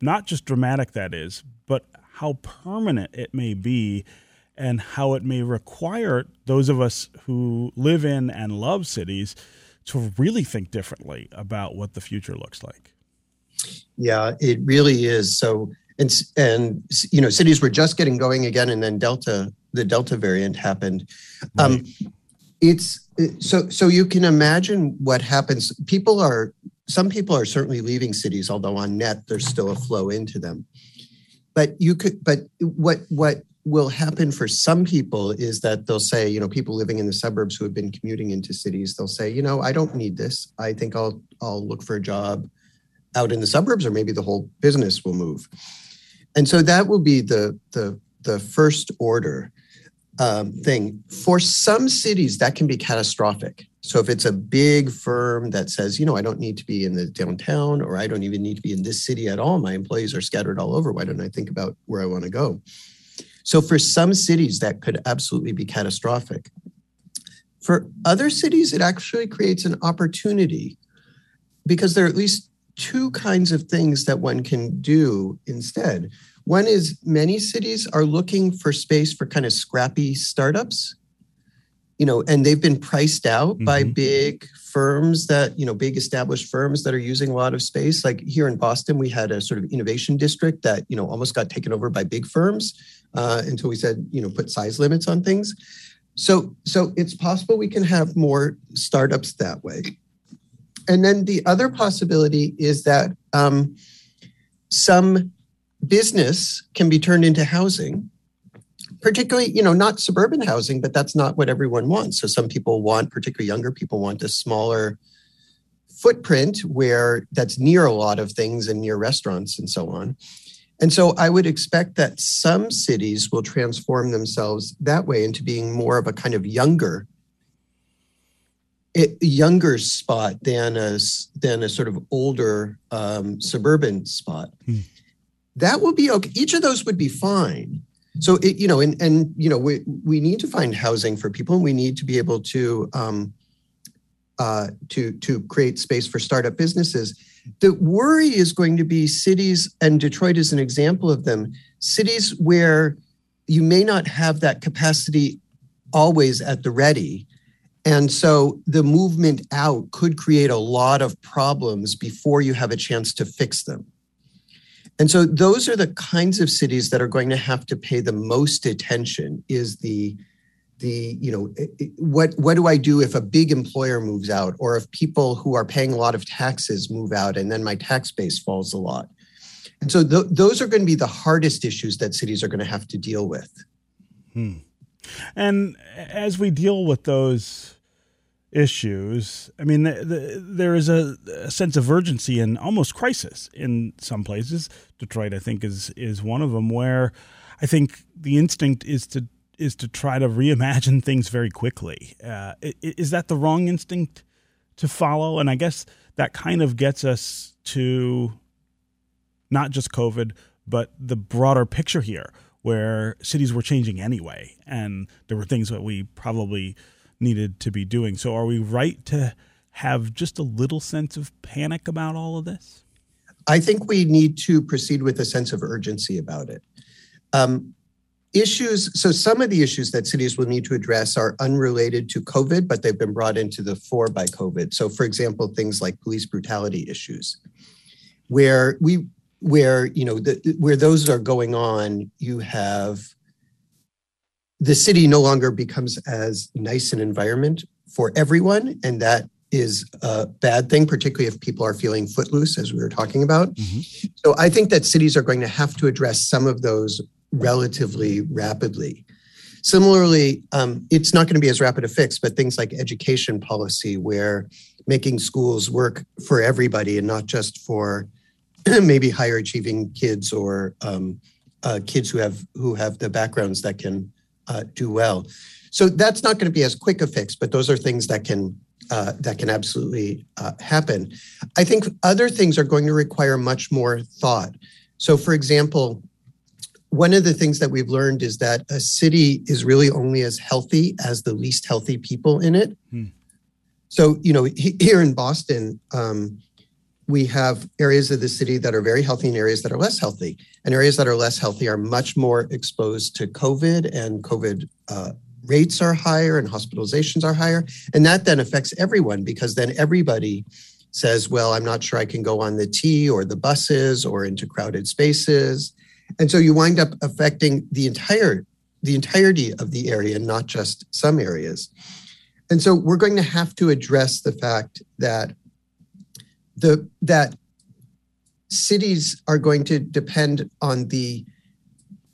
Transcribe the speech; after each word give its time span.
not 0.00 0.26
just 0.26 0.44
dramatic 0.44 0.92
that 0.92 1.12
is, 1.12 1.42
but 1.66 1.86
how 2.14 2.34
permanent 2.42 3.10
it 3.14 3.34
may 3.34 3.54
be, 3.54 4.04
and 4.56 4.80
how 4.80 5.14
it 5.14 5.24
may 5.24 5.42
require 5.42 6.26
those 6.46 6.68
of 6.68 6.80
us 6.80 7.08
who 7.24 7.72
live 7.76 8.04
in 8.04 8.30
and 8.30 8.52
love 8.52 8.86
cities 8.86 9.34
to 9.84 10.12
really 10.18 10.44
think 10.44 10.70
differently 10.70 11.28
about 11.32 11.74
what 11.74 11.94
the 11.94 12.00
future 12.00 12.34
looks 12.34 12.62
like. 12.62 12.92
Yeah, 13.96 14.32
it 14.40 14.58
really 14.64 15.06
is. 15.06 15.38
So 15.38 15.70
and 15.98 16.22
and 16.36 16.82
you 17.10 17.20
know 17.20 17.30
cities 17.30 17.60
were 17.60 17.70
just 17.70 17.96
getting 17.96 18.16
going 18.16 18.46
again 18.46 18.68
and 18.68 18.82
then 18.82 18.98
delta 18.98 19.52
the 19.72 19.84
delta 19.84 20.16
variant 20.16 20.56
happened 20.56 21.08
um, 21.58 21.72
right. 21.72 21.80
um, 21.80 22.12
it's 22.60 23.08
so 23.38 23.68
so 23.68 23.88
you 23.88 24.06
can 24.06 24.24
imagine 24.24 24.96
what 25.02 25.22
happens 25.22 25.72
people 25.86 26.20
are 26.20 26.52
some 26.88 27.08
people 27.08 27.36
are 27.36 27.44
certainly 27.44 27.80
leaving 27.80 28.12
cities 28.12 28.50
although 28.50 28.76
on 28.76 28.96
net 28.96 29.26
there's 29.28 29.46
still 29.46 29.70
a 29.70 29.76
flow 29.76 30.08
into 30.10 30.38
them 30.38 30.64
but 31.54 31.74
you 31.78 31.94
could 31.94 32.22
but 32.24 32.40
what 32.60 32.98
what 33.08 33.42
will 33.64 33.88
happen 33.88 34.32
for 34.32 34.48
some 34.48 34.84
people 34.84 35.30
is 35.30 35.60
that 35.60 35.86
they'll 35.86 36.00
say 36.00 36.28
you 36.28 36.40
know 36.40 36.48
people 36.48 36.74
living 36.74 36.98
in 36.98 37.06
the 37.06 37.12
suburbs 37.12 37.54
who 37.54 37.64
have 37.64 37.74
been 37.74 37.92
commuting 37.92 38.30
into 38.30 38.52
cities 38.52 38.96
they'll 38.96 39.06
say 39.06 39.30
you 39.30 39.42
know 39.42 39.60
i 39.60 39.70
don't 39.70 39.94
need 39.94 40.16
this. 40.16 40.52
I 40.58 40.72
think 40.72 40.96
i'll 40.96 41.22
i'll 41.40 41.66
look 41.66 41.82
for 41.82 41.96
a 41.96 42.00
job 42.00 42.48
out 43.14 43.32
in 43.32 43.40
the 43.40 43.46
suburbs 43.46 43.84
or 43.86 43.90
maybe 43.90 44.12
the 44.12 44.22
whole 44.22 44.48
business 44.60 45.04
will 45.04 45.14
move. 45.14 45.48
And 46.34 46.48
so 46.48 46.62
that 46.62 46.88
will 46.88 46.98
be 46.98 47.20
the 47.20 47.58
the 47.72 47.98
the 48.22 48.38
first 48.38 48.90
order 48.98 49.52
um, 50.18 50.52
thing. 50.52 51.02
For 51.08 51.40
some 51.40 51.88
cities 51.88 52.38
that 52.38 52.54
can 52.54 52.66
be 52.66 52.76
catastrophic. 52.76 53.66
So 53.80 53.98
if 53.98 54.08
it's 54.08 54.24
a 54.24 54.32
big 54.32 54.90
firm 54.90 55.50
that 55.50 55.70
says 55.70 56.00
you 56.00 56.06
know 56.06 56.16
i 56.16 56.22
don't 56.22 56.40
need 56.40 56.56
to 56.58 56.66
be 56.66 56.84
in 56.84 56.94
the 56.94 57.06
downtown 57.06 57.80
or 57.80 57.96
i 57.96 58.06
don't 58.06 58.22
even 58.22 58.42
need 58.42 58.56
to 58.56 58.62
be 58.62 58.72
in 58.72 58.82
this 58.82 59.04
city 59.06 59.28
at 59.28 59.38
all. 59.38 59.58
My 59.58 59.74
employees 59.74 60.14
are 60.14 60.20
scattered 60.20 60.58
all 60.58 60.74
over. 60.74 60.92
Why 60.92 61.04
don't 61.04 61.20
i 61.20 61.28
think 61.28 61.48
about 61.48 61.76
where 61.86 62.02
i 62.02 62.06
want 62.06 62.24
to 62.24 62.30
go 62.30 62.60
so 63.42 63.60
for 63.60 63.78
some 63.78 64.14
cities 64.14 64.58
that 64.60 64.80
could 64.80 65.00
absolutely 65.06 65.52
be 65.52 65.64
catastrophic 65.64 66.50
for 67.60 67.86
other 68.04 68.30
cities 68.30 68.72
it 68.72 68.80
actually 68.80 69.26
creates 69.26 69.64
an 69.64 69.76
opportunity 69.82 70.76
because 71.66 71.94
there 71.94 72.04
are 72.04 72.08
at 72.08 72.16
least 72.16 72.50
two 72.76 73.10
kinds 73.12 73.52
of 73.52 73.64
things 73.64 74.04
that 74.06 74.20
one 74.20 74.42
can 74.42 74.80
do 74.80 75.38
instead. 75.46 76.10
One 76.44 76.66
is 76.66 76.98
many 77.04 77.38
cities 77.38 77.86
are 77.92 78.04
looking 78.04 78.52
for 78.52 78.72
space 78.72 79.12
for 79.12 79.26
kind 79.26 79.46
of 79.46 79.52
scrappy 79.52 80.14
startups, 80.14 80.96
you 81.98 82.06
know, 82.06 82.24
and 82.26 82.44
they've 82.44 82.60
been 82.60 82.80
priced 82.80 83.26
out 83.26 83.56
mm-hmm. 83.56 83.64
by 83.64 83.84
big 83.84 84.46
firms 84.72 85.26
that, 85.26 85.56
you 85.58 85.66
know, 85.66 85.74
big 85.74 85.96
established 85.96 86.50
firms 86.50 86.82
that 86.82 86.94
are 86.94 86.98
using 86.98 87.30
a 87.30 87.34
lot 87.34 87.54
of 87.54 87.62
space. 87.62 88.04
Like 88.04 88.22
here 88.22 88.48
in 88.48 88.56
Boston, 88.56 88.98
we 88.98 89.08
had 89.08 89.30
a 89.30 89.40
sort 89.40 89.62
of 89.62 89.70
innovation 89.70 90.16
district 90.16 90.62
that, 90.62 90.84
you 90.88 90.96
know, 90.96 91.06
almost 91.08 91.34
got 91.34 91.50
taken 91.50 91.72
over 91.72 91.90
by 91.90 92.04
big 92.04 92.26
firms 92.26 92.74
uh, 93.14 93.42
until 93.46 93.68
we 93.68 93.76
said, 93.76 94.06
you 94.10 94.20
know, 94.20 94.30
put 94.30 94.50
size 94.50 94.78
limits 94.78 95.08
on 95.08 95.22
things. 95.22 95.54
So, 96.14 96.54
so 96.64 96.92
it's 96.96 97.14
possible 97.14 97.56
we 97.56 97.68
can 97.68 97.84
have 97.84 98.16
more 98.16 98.56
startups 98.74 99.34
that 99.34 99.62
way. 99.64 99.82
And 100.88 101.04
then 101.04 101.24
the 101.24 101.44
other 101.46 101.68
possibility 101.68 102.54
is 102.58 102.84
that 102.84 103.10
um, 103.32 103.76
some 104.68 105.32
business 105.86 106.62
can 106.74 106.88
be 106.88 106.98
turned 106.98 107.24
into 107.24 107.44
housing 107.44 108.10
particularly 109.00 109.50
you 109.50 109.62
know 109.62 109.72
not 109.72 110.00
suburban 110.00 110.40
housing 110.40 110.80
but 110.80 110.92
that's 110.92 111.14
not 111.14 111.36
what 111.36 111.48
everyone 111.48 111.88
wants 111.88 112.20
so 112.20 112.26
some 112.26 112.48
people 112.48 112.82
want 112.82 113.10
particularly 113.10 113.48
younger 113.48 113.72
people 113.72 114.00
want 114.00 114.22
a 114.22 114.28
smaller 114.28 114.98
footprint 115.88 116.60
where 116.60 117.26
that's 117.32 117.58
near 117.58 117.84
a 117.84 117.92
lot 117.92 118.18
of 118.18 118.32
things 118.32 118.68
and 118.68 118.80
near 118.80 118.96
restaurants 118.96 119.58
and 119.58 119.68
so 119.68 119.88
on 119.90 120.16
and 120.82 120.92
so 120.92 121.14
i 121.16 121.30
would 121.30 121.46
expect 121.46 121.94
that 121.94 122.20
some 122.20 122.70
cities 122.70 123.30
will 123.32 123.42
transform 123.42 124.10
themselves 124.10 124.76
that 124.80 125.06
way 125.06 125.24
into 125.24 125.42
being 125.42 125.72
more 125.72 125.96
of 125.96 126.06
a 126.06 126.12
kind 126.12 126.34
of 126.34 126.44
younger 126.44 127.06
a 128.96 129.16
younger 129.20 129.78
spot 129.78 130.42
than 130.42 130.76
a 130.76 130.98
than 131.36 131.62
a 131.62 131.68
sort 131.68 131.88
of 131.88 131.98
older 132.10 132.78
um, 132.90 133.40
suburban 133.40 134.04
spot. 134.06 134.50
Hmm. 134.66 134.80
That 135.56 135.80
will 135.80 135.94
be 135.94 136.10
okay. 136.10 136.30
Each 136.34 136.54
of 136.54 136.62
those 136.62 136.84
would 136.84 136.98
be 136.98 137.08
fine. 137.08 137.82
So 138.20 138.36
it, 138.42 138.56
you 138.58 138.68
know, 138.68 138.80
and 138.80 139.00
and 139.00 139.32
you 139.36 139.48
know, 139.48 139.58
we 139.58 139.82
we 140.04 140.20
need 140.20 140.40
to 140.40 140.46
find 140.46 140.74
housing 140.74 141.16
for 141.16 141.30
people, 141.30 141.54
and 141.54 141.64
we 141.64 141.72
need 141.72 141.96
to 141.98 142.04
be 142.04 142.18
able 142.18 142.40
to 142.40 142.90
um, 142.92 143.32
uh, 144.38 144.68
to 144.90 145.12
to 145.12 145.40
create 145.42 145.78
space 145.78 146.06
for 146.06 146.18
startup 146.18 146.56
businesses. 146.56 147.18
The 147.60 147.74
worry 147.74 148.28
is 148.28 148.52
going 148.52 148.76
to 148.76 148.84
be 148.84 149.06
cities, 149.06 149.74
and 149.80 150.00
Detroit 150.00 150.36
is 150.36 150.52
an 150.52 150.58
example 150.58 151.10
of 151.10 151.24
them. 151.24 151.52
Cities 151.80 152.38
where 152.38 152.96
you 153.46 153.62
may 153.62 153.82
not 153.82 154.06
have 154.06 154.40
that 154.40 154.60
capacity 154.60 155.40
always 155.92 156.40
at 156.40 156.62
the 156.62 156.70
ready 156.70 157.26
and 157.84 158.12
so 158.12 158.60
the 158.66 158.82
movement 158.82 159.42
out 159.52 159.90
could 159.90 160.16
create 160.16 160.50
a 160.50 160.56
lot 160.56 161.02
of 161.02 161.20
problems 161.20 161.96
before 161.96 162.40
you 162.40 162.54
have 162.54 162.70
a 162.70 162.76
chance 162.76 163.12
to 163.14 163.24
fix 163.24 163.64
them. 163.64 163.86
And 164.98 165.10
so 165.10 165.24
those 165.24 165.68
are 165.68 165.76
the 165.76 165.88
kinds 165.88 166.38
of 166.38 166.48
cities 166.48 166.90
that 166.90 167.02
are 167.02 167.08
going 167.08 167.30
to 167.30 167.36
have 167.36 167.66
to 167.66 167.76
pay 167.76 168.00
the 168.00 168.12
most 168.12 168.66
attention 168.66 169.42
is 169.48 169.78
the 169.78 170.16
the 170.82 171.16
you 171.20 171.32
know 171.32 171.54
what 171.96 172.34
what 172.36 172.54
do 172.54 172.66
I 172.66 172.76
do 172.76 173.00
if 173.00 173.14
a 173.14 173.20
big 173.22 173.50
employer 173.50 174.00
moves 174.00 174.28
out 174.28 174.54
or 174.58 174.76
if 174.76 174.90
people 174.90 175.36
who 175.36 175.54
are 175.54 175.64
paying 175.64 175.92
a 175.92 175.96
lot 175.96 176.14
of 176.14 176.26
taxes 176.26 176.90
move 176.90 177.12
out 177.12 177.36
and 177.38 177.50
then 177.50 177.64
my 177.64 177.76
tax 177.76 178.10
base 178.10 178.38
falls 178.38 178.74
a 178.74 178.78
lot. 178.78 179.08
And 179.80 179.90
so 179.90 180.06
th- 180.06 180.26
those 180.30 180.60
are 180.60 180.66
going 180.66 180.82
to 180.82 180.86
be 180.86 180.94
the 180.94 181.06
hardest 181.06 181.64
issues 181.64 181.96
that 181.98 182.14
cities 182.14 182.42
are 182.42 182.48
going 182.48 182.60
to 182.60 182.64
have 182.66 182.86
to 182.88 182.98
deal 182.98 183.28
with. 183.28 183.52
Hmm. 184.32 184.58
And 185.34 185.76
as 185.96 186.38
we 186.38 186.50
deal 186.50 186.84
with 186.84 187.04
those 187.04 187.78
issues, 188.52 189.50
I 189.58 189.64
mean, 189.64 189.82
the, 189.82 190.04
the, 190.04 190.44
there 190.44 190.74
is 190.74 190.88
a, 190.88 191.16
a, 191.34 191.50
sense 191.50 191.76
of 191.76 191.90
urgency 191.90 192.38
and 192.38 192.58
almost 192.58 192.94
crisis 192.94 193.48
in 193.54 193.94
some 193.98 194.22
places. 194.22 194.68
Detroit, 194.98 195.34
I 195.34 195.38
think, 195.38 195.64
is 195.64 195.90
is 195.96 196.22
one 196.22 196.42
of 196.42 196.52
them 196.52 196.68
where 196.68 197.12
I 197.60 197.66
think 197.66 198.04
the 198.14 198.38
instinct 198.38 198.84
is 198.84 199.06
to 199.08 199.26
is 199.58 199.76
to 199.76 199.88
try 199.88 200.18
to 200.18 200.28
reimagine 200.28 201.02
things 201.02 201.28
very 201.28 201.50
quickly. 201.50 202.16
Uh, 202.24 202.54
is 202.82 203.10
that 203.10 203.28
the 203.28 203.36
wrong 203.36 203.68
instinct 203.68 204.24
to 204.76 204.88
follow? 204.88 205.38
And 205.38 205.50
I 205.50 205.54
guess 205.54 205.86
that 206.16 206.32
kind 206.32 206.62
of 206.62 206.76
gets 206.76 207.04
us 207.04 207.54
to 207.64 208.32
not 209.50 209.70
just 209.70 209.92
COVID, 209.92 210.32
but 210.66 210.92
the 210.98 211.16
broader 211.16 211.66
picture 211.66 212.00
here, 212.00 212.32
where 212.62 213.16
cities 213.22 213.52
were 213.52 213.62
changing 213.62 214.00
anyway, 214.00 214.56
and 214.66 215.08
there 215.28 215.36
were 215.36 215.44
things 215.44 215.68
that 215.68 215.82
we 215.82 216.04
probably 216.04 216.76
needed 217.20 217.60
to 217.60 217.70
be 217.70 217.84
doing. 217.84 218.16
So, 218.16 218.34
are 218.34 218.46
we 218.46 218.58
right 218.58 219.04
to 219.06 219.34
have 219.72 220.14
just 220.14 220.38
a 220.38 220.42
little 220.42 220.80
sense 220.80 221.16
of 221.16 221.32
panic 221.42 221.88
about 221.88 222.14
all 222.16 222.38
of 222.38 222.44
this? 222.44 222.84
I 223.48 223.58
think 223.58 223.88
we 223.88 224.04
need 224.04 224.38
to 224.46 224.62
proceed 224.62 225.02
with 225.02 225.18
a 225.18 225.24
sense 225.24 225.52
of 225.52 225.62
urgency 225.62 226.18
about 226.18 226.48
it. 226.48 226.62
Um, 227.32 227.74
issues, 228.34 228.98
so 229.00 229.12
some 229.12 229.40
of 229.40 229.50
the 229.50 229.62
issues 229.62 229.90
that 229.90 230.06
cities 230.06 230.38
will 230.38 230.46
need 230.46 230.64
to 230.64 230.74
address 230.74 231.16
are 231.16 231.36
unrelated 231.40 232.08
to 232.10 232.20
COVID, 232.20 232.66
but 232.66 232.82
they've 232.82 232.98
been 232.98 233.12
brought 233.12 233.36
into 233.36 233.62
the 233.62 233.76
fore 233.76 234.08
by 234.08 234.26
COVID. 234.26 234.72
So, 234.72 234.88
for 234.88 235.04
example, 235.04 235.48
things 235.48 235.80
like 235.80 236.00
police 236.00 236.26
brutality 236.26 236.86
issues, 236.88 237.36
where 238.28 238.78
we 238.80 239.06
where 239.42 239.86
you 239.86 240.04
know 240.04 240.18
the, 240.18 240.56
where 240.58 240.76
those 240.76 241.08
are 241.08 241.18
going 241.18 241.54
on 241.54 242.10
you 242.18 242.38
have 242.38 243.00
the 244.60 244.74
city 244.74 245.08
no 245.08 245.20
longer 245.20 245.50
becomes 245.50 245.98
as 246.06 246.48
nice 246.54 246.92
an 246.92 247.00
environment 247.00 247.64
for 247.92 248.12
everyone 248.14 248.78
and 248.84 249.02
that 249.02 249.28
is 249.50 249.84
a 250.02 250.26
bad 250.26 250.70
thing 250.70 250.86
particularly 250.86 251.26
if 251.26 251.40
people 251.40 251.66
are 251.66 251.74
feeling 251.74 252.06
footloose 252.06 252.56
as 252.56 252.72
we 252.72 252.78
were 252.78 252.88
talking 252.88 253.24
about 253.24 253.52
mm-hmm. 253.54 253.80
so 254.14 254.32
i 254.38 254.48
think 254.48 254.70
that 254.70 254.84
cities 254.84 255.16
are 255.16 255.22
going 255.22 255.40
to 255.40 255.48
have 255.48 255.76
to 255.76 255.88
address 255.88 256.20
some 256.20 256.46
of 256.46 256.62
those 256.62 257.00
relatively 257.32 258.20
rapidly 258.20 259.04
similarly 259.62 260.42
um, 260.52 260.86
it's 260.90 261.14
not 261.14 261.26
going 261.26 261.34
to 261.34 261.40
be 261.40 261.48
as 261.48 261.60
rapid 261.60 261.84
a 261.84 261.88
fix 261.88 262.18
but 262.18 262.36
things 262.36 262.58
like 262.58 262.72
education 262.74 263.40
policy 263.40 263.96
where 263.96 264.48
making 264.86 265.18
schools 265.18 265.70
work 265.70 266.04
for 266.26 266.42
everybody 266.42 266.98
and 266.98 267.06
not 267.06 267.26
just 267.26 267.58
for 267.58 268.08
maybe 268.82 269.10
higher 269.10 269.36
achieving 269.36 269.90
kids 269.92 270.32
or 270.32 270.74
um, 270.82 271.20
uh, 271.62 271.80
kids 271.86 272.10
who 272.10 272.18
have 272.18 272.44
who 272.54 272.74
have 272.74 272.98
the 272.98 273.08
backgrounds 273.08 273.62
that 273.62 273.78
can 273.78 274.12
uh, 274.48 274.64
do 274.74 274.90
well. 274.90 275.26
So 275.70 275.88
that's 275.88 276.22
not 276.22 276.38
going 276.38 276.46
to 276.46 276.52
be 276.52 276.64
as 276.64 276.74
quick 276.74 277.00
a 277.00 277.06
fix, 277.06 277.34
but 277.34 277.52
those 277.52 277.70
are 277.70 277.76
things 277.76 278.06
that 278.08 278.24
can 278.24 278.58
uh, 278.90 279.12
that 279.20 279.38
can 279.38 279.48
absolutely 279.48 280.26
uh, 280.36 280.52
happen. 280.60 281.12
I 281.56 281.64
think 281.64 281.84
other 282.02 282.28
things 282.28 282.58
are 282.58 282.64
going 282.64 282.86
to 282.86 282.92
require 282.92 283.38
much 283.38 283.70
more 283.70 284.00
thought. 284.00 284.54
So, 284.98 285.16
for 285.16 285.32
example, 285.34 286.02
one 286.92 287.14
of 287.14 287.24
the 287.24 287.32
things 287.32 287.58
that 287.58 287.70
we've 287.70 287.88
learned 287.88 288.22
is 288.22 288.36
that 288.36 288.70
a 288.70 288.78
city 288.78 289.42
is 289.46 289.64
really 289.64 289.90
only 289.90 290.20
as 290.20 290.38
healthy 290.38 290.94
as 291.02 291.22
the 291.22 291.32
least 291.32 291.66
healthy 291.66 291.96
people 291.96 292.38
in 292.38 292.54
it. 292.54 292.76
Hmm. 292.90 293.06
So, 293.88 294.18
you 294.20 294.34
know, 294.34 294.44
here 294.44 295.00
in 295.00 295.14
Boston, 295.14 295.80
um, 295.94 296.38
we 297.08 297.24
have 297.26 297.66
areas 297.80 298.10
of 298.10 298.20
the 298.20 298.28
city 298.28 298.58
that 298.58 298.74
are 298.74 298.82
very 298.82 299.02
healthy 299.02 299.28
and 299.28 299.36
areas 299.38 299.62
that 299.62 299.72
are 299.72 299.78
less 299.78 299.98
healthy. 299.98 300.36
And 300.66 300.74
areas 300.74 300.98
that 300.98 301.08
are 301.08 301.16
less 301.16 301.38
healthy 301.38 301.66
are 301.66 301.78
much 301.78 302.14
more 302.14 302.46
exposed 302.50 303.16
to 303.16 303.26
COVID, 303.26 303.90
and 303.94 304.22
COVID 304.22 304.68
uh, 304.88 305.12
rates 305.46 305.80
are 305.80 305.94
higher 305.94 306.38
and 306.38 306.46
hospitalizations 306.46 307.24
are 307.24 307.34
higher. 307.34 307.64
And 307.94 308.04
that 308.04 308.26
then 308.26 308.38
affects 308.38 308.78
everyone 308.78 309.24
because 309.24 309.54
then 309.54 309.72
everybody 309.78 310.44
says, 310.90 311.30
well, 311.30 311.54
I'm 311.54 311.64
not 311.64 311.82
sure 311.82 311.98
I 311.98 312.04
can 312.04 312.22
go 312.22 312.42
on 312.42 312.58
the 312.58 312.66
T 312.66 313.08
or 313.08 313.24
the 313.24 313.36
buses 313.36 314.04
or 314.04 314.26
into 314.26 314.46
crowded 314.46 314.86
spaces. 314.86 315.72
And 316.18 316.30
so 316.30 316.38
you 316.38 316.54
wind 316.54 316.78
up 316.78 316.90
affecting 317.02 317.66
the 317.70 317.86
entire 317.86 318.46
the 318.84 318.94
entirety 318.96 319.52
of 319.54 319.70
the 319.70 319.90
area, 319.90 320.18
not 320.18 320.46
just 320.46 320.84
some 320.90 321.20
areas. 321.20 321.70
And 322.50 322.60
so 322.60 322.74
we're 322.74 322.96
going 322.96 323.14
to 323.14 323.22
have 323.22 323.54
to 323.56 323.70
address 323.70 324.20
the 324.20 324.32
fact 324.32 324.82
that 324.98 325.34
the 326.56 326.88
that 327.00 327.36
cities 328.50 329.22
are 329.26 329.38
going 329.38 329.64
to 329.64 329.78
depend 329.78 330.50
on 330.60 330.88
the 330.88 331.24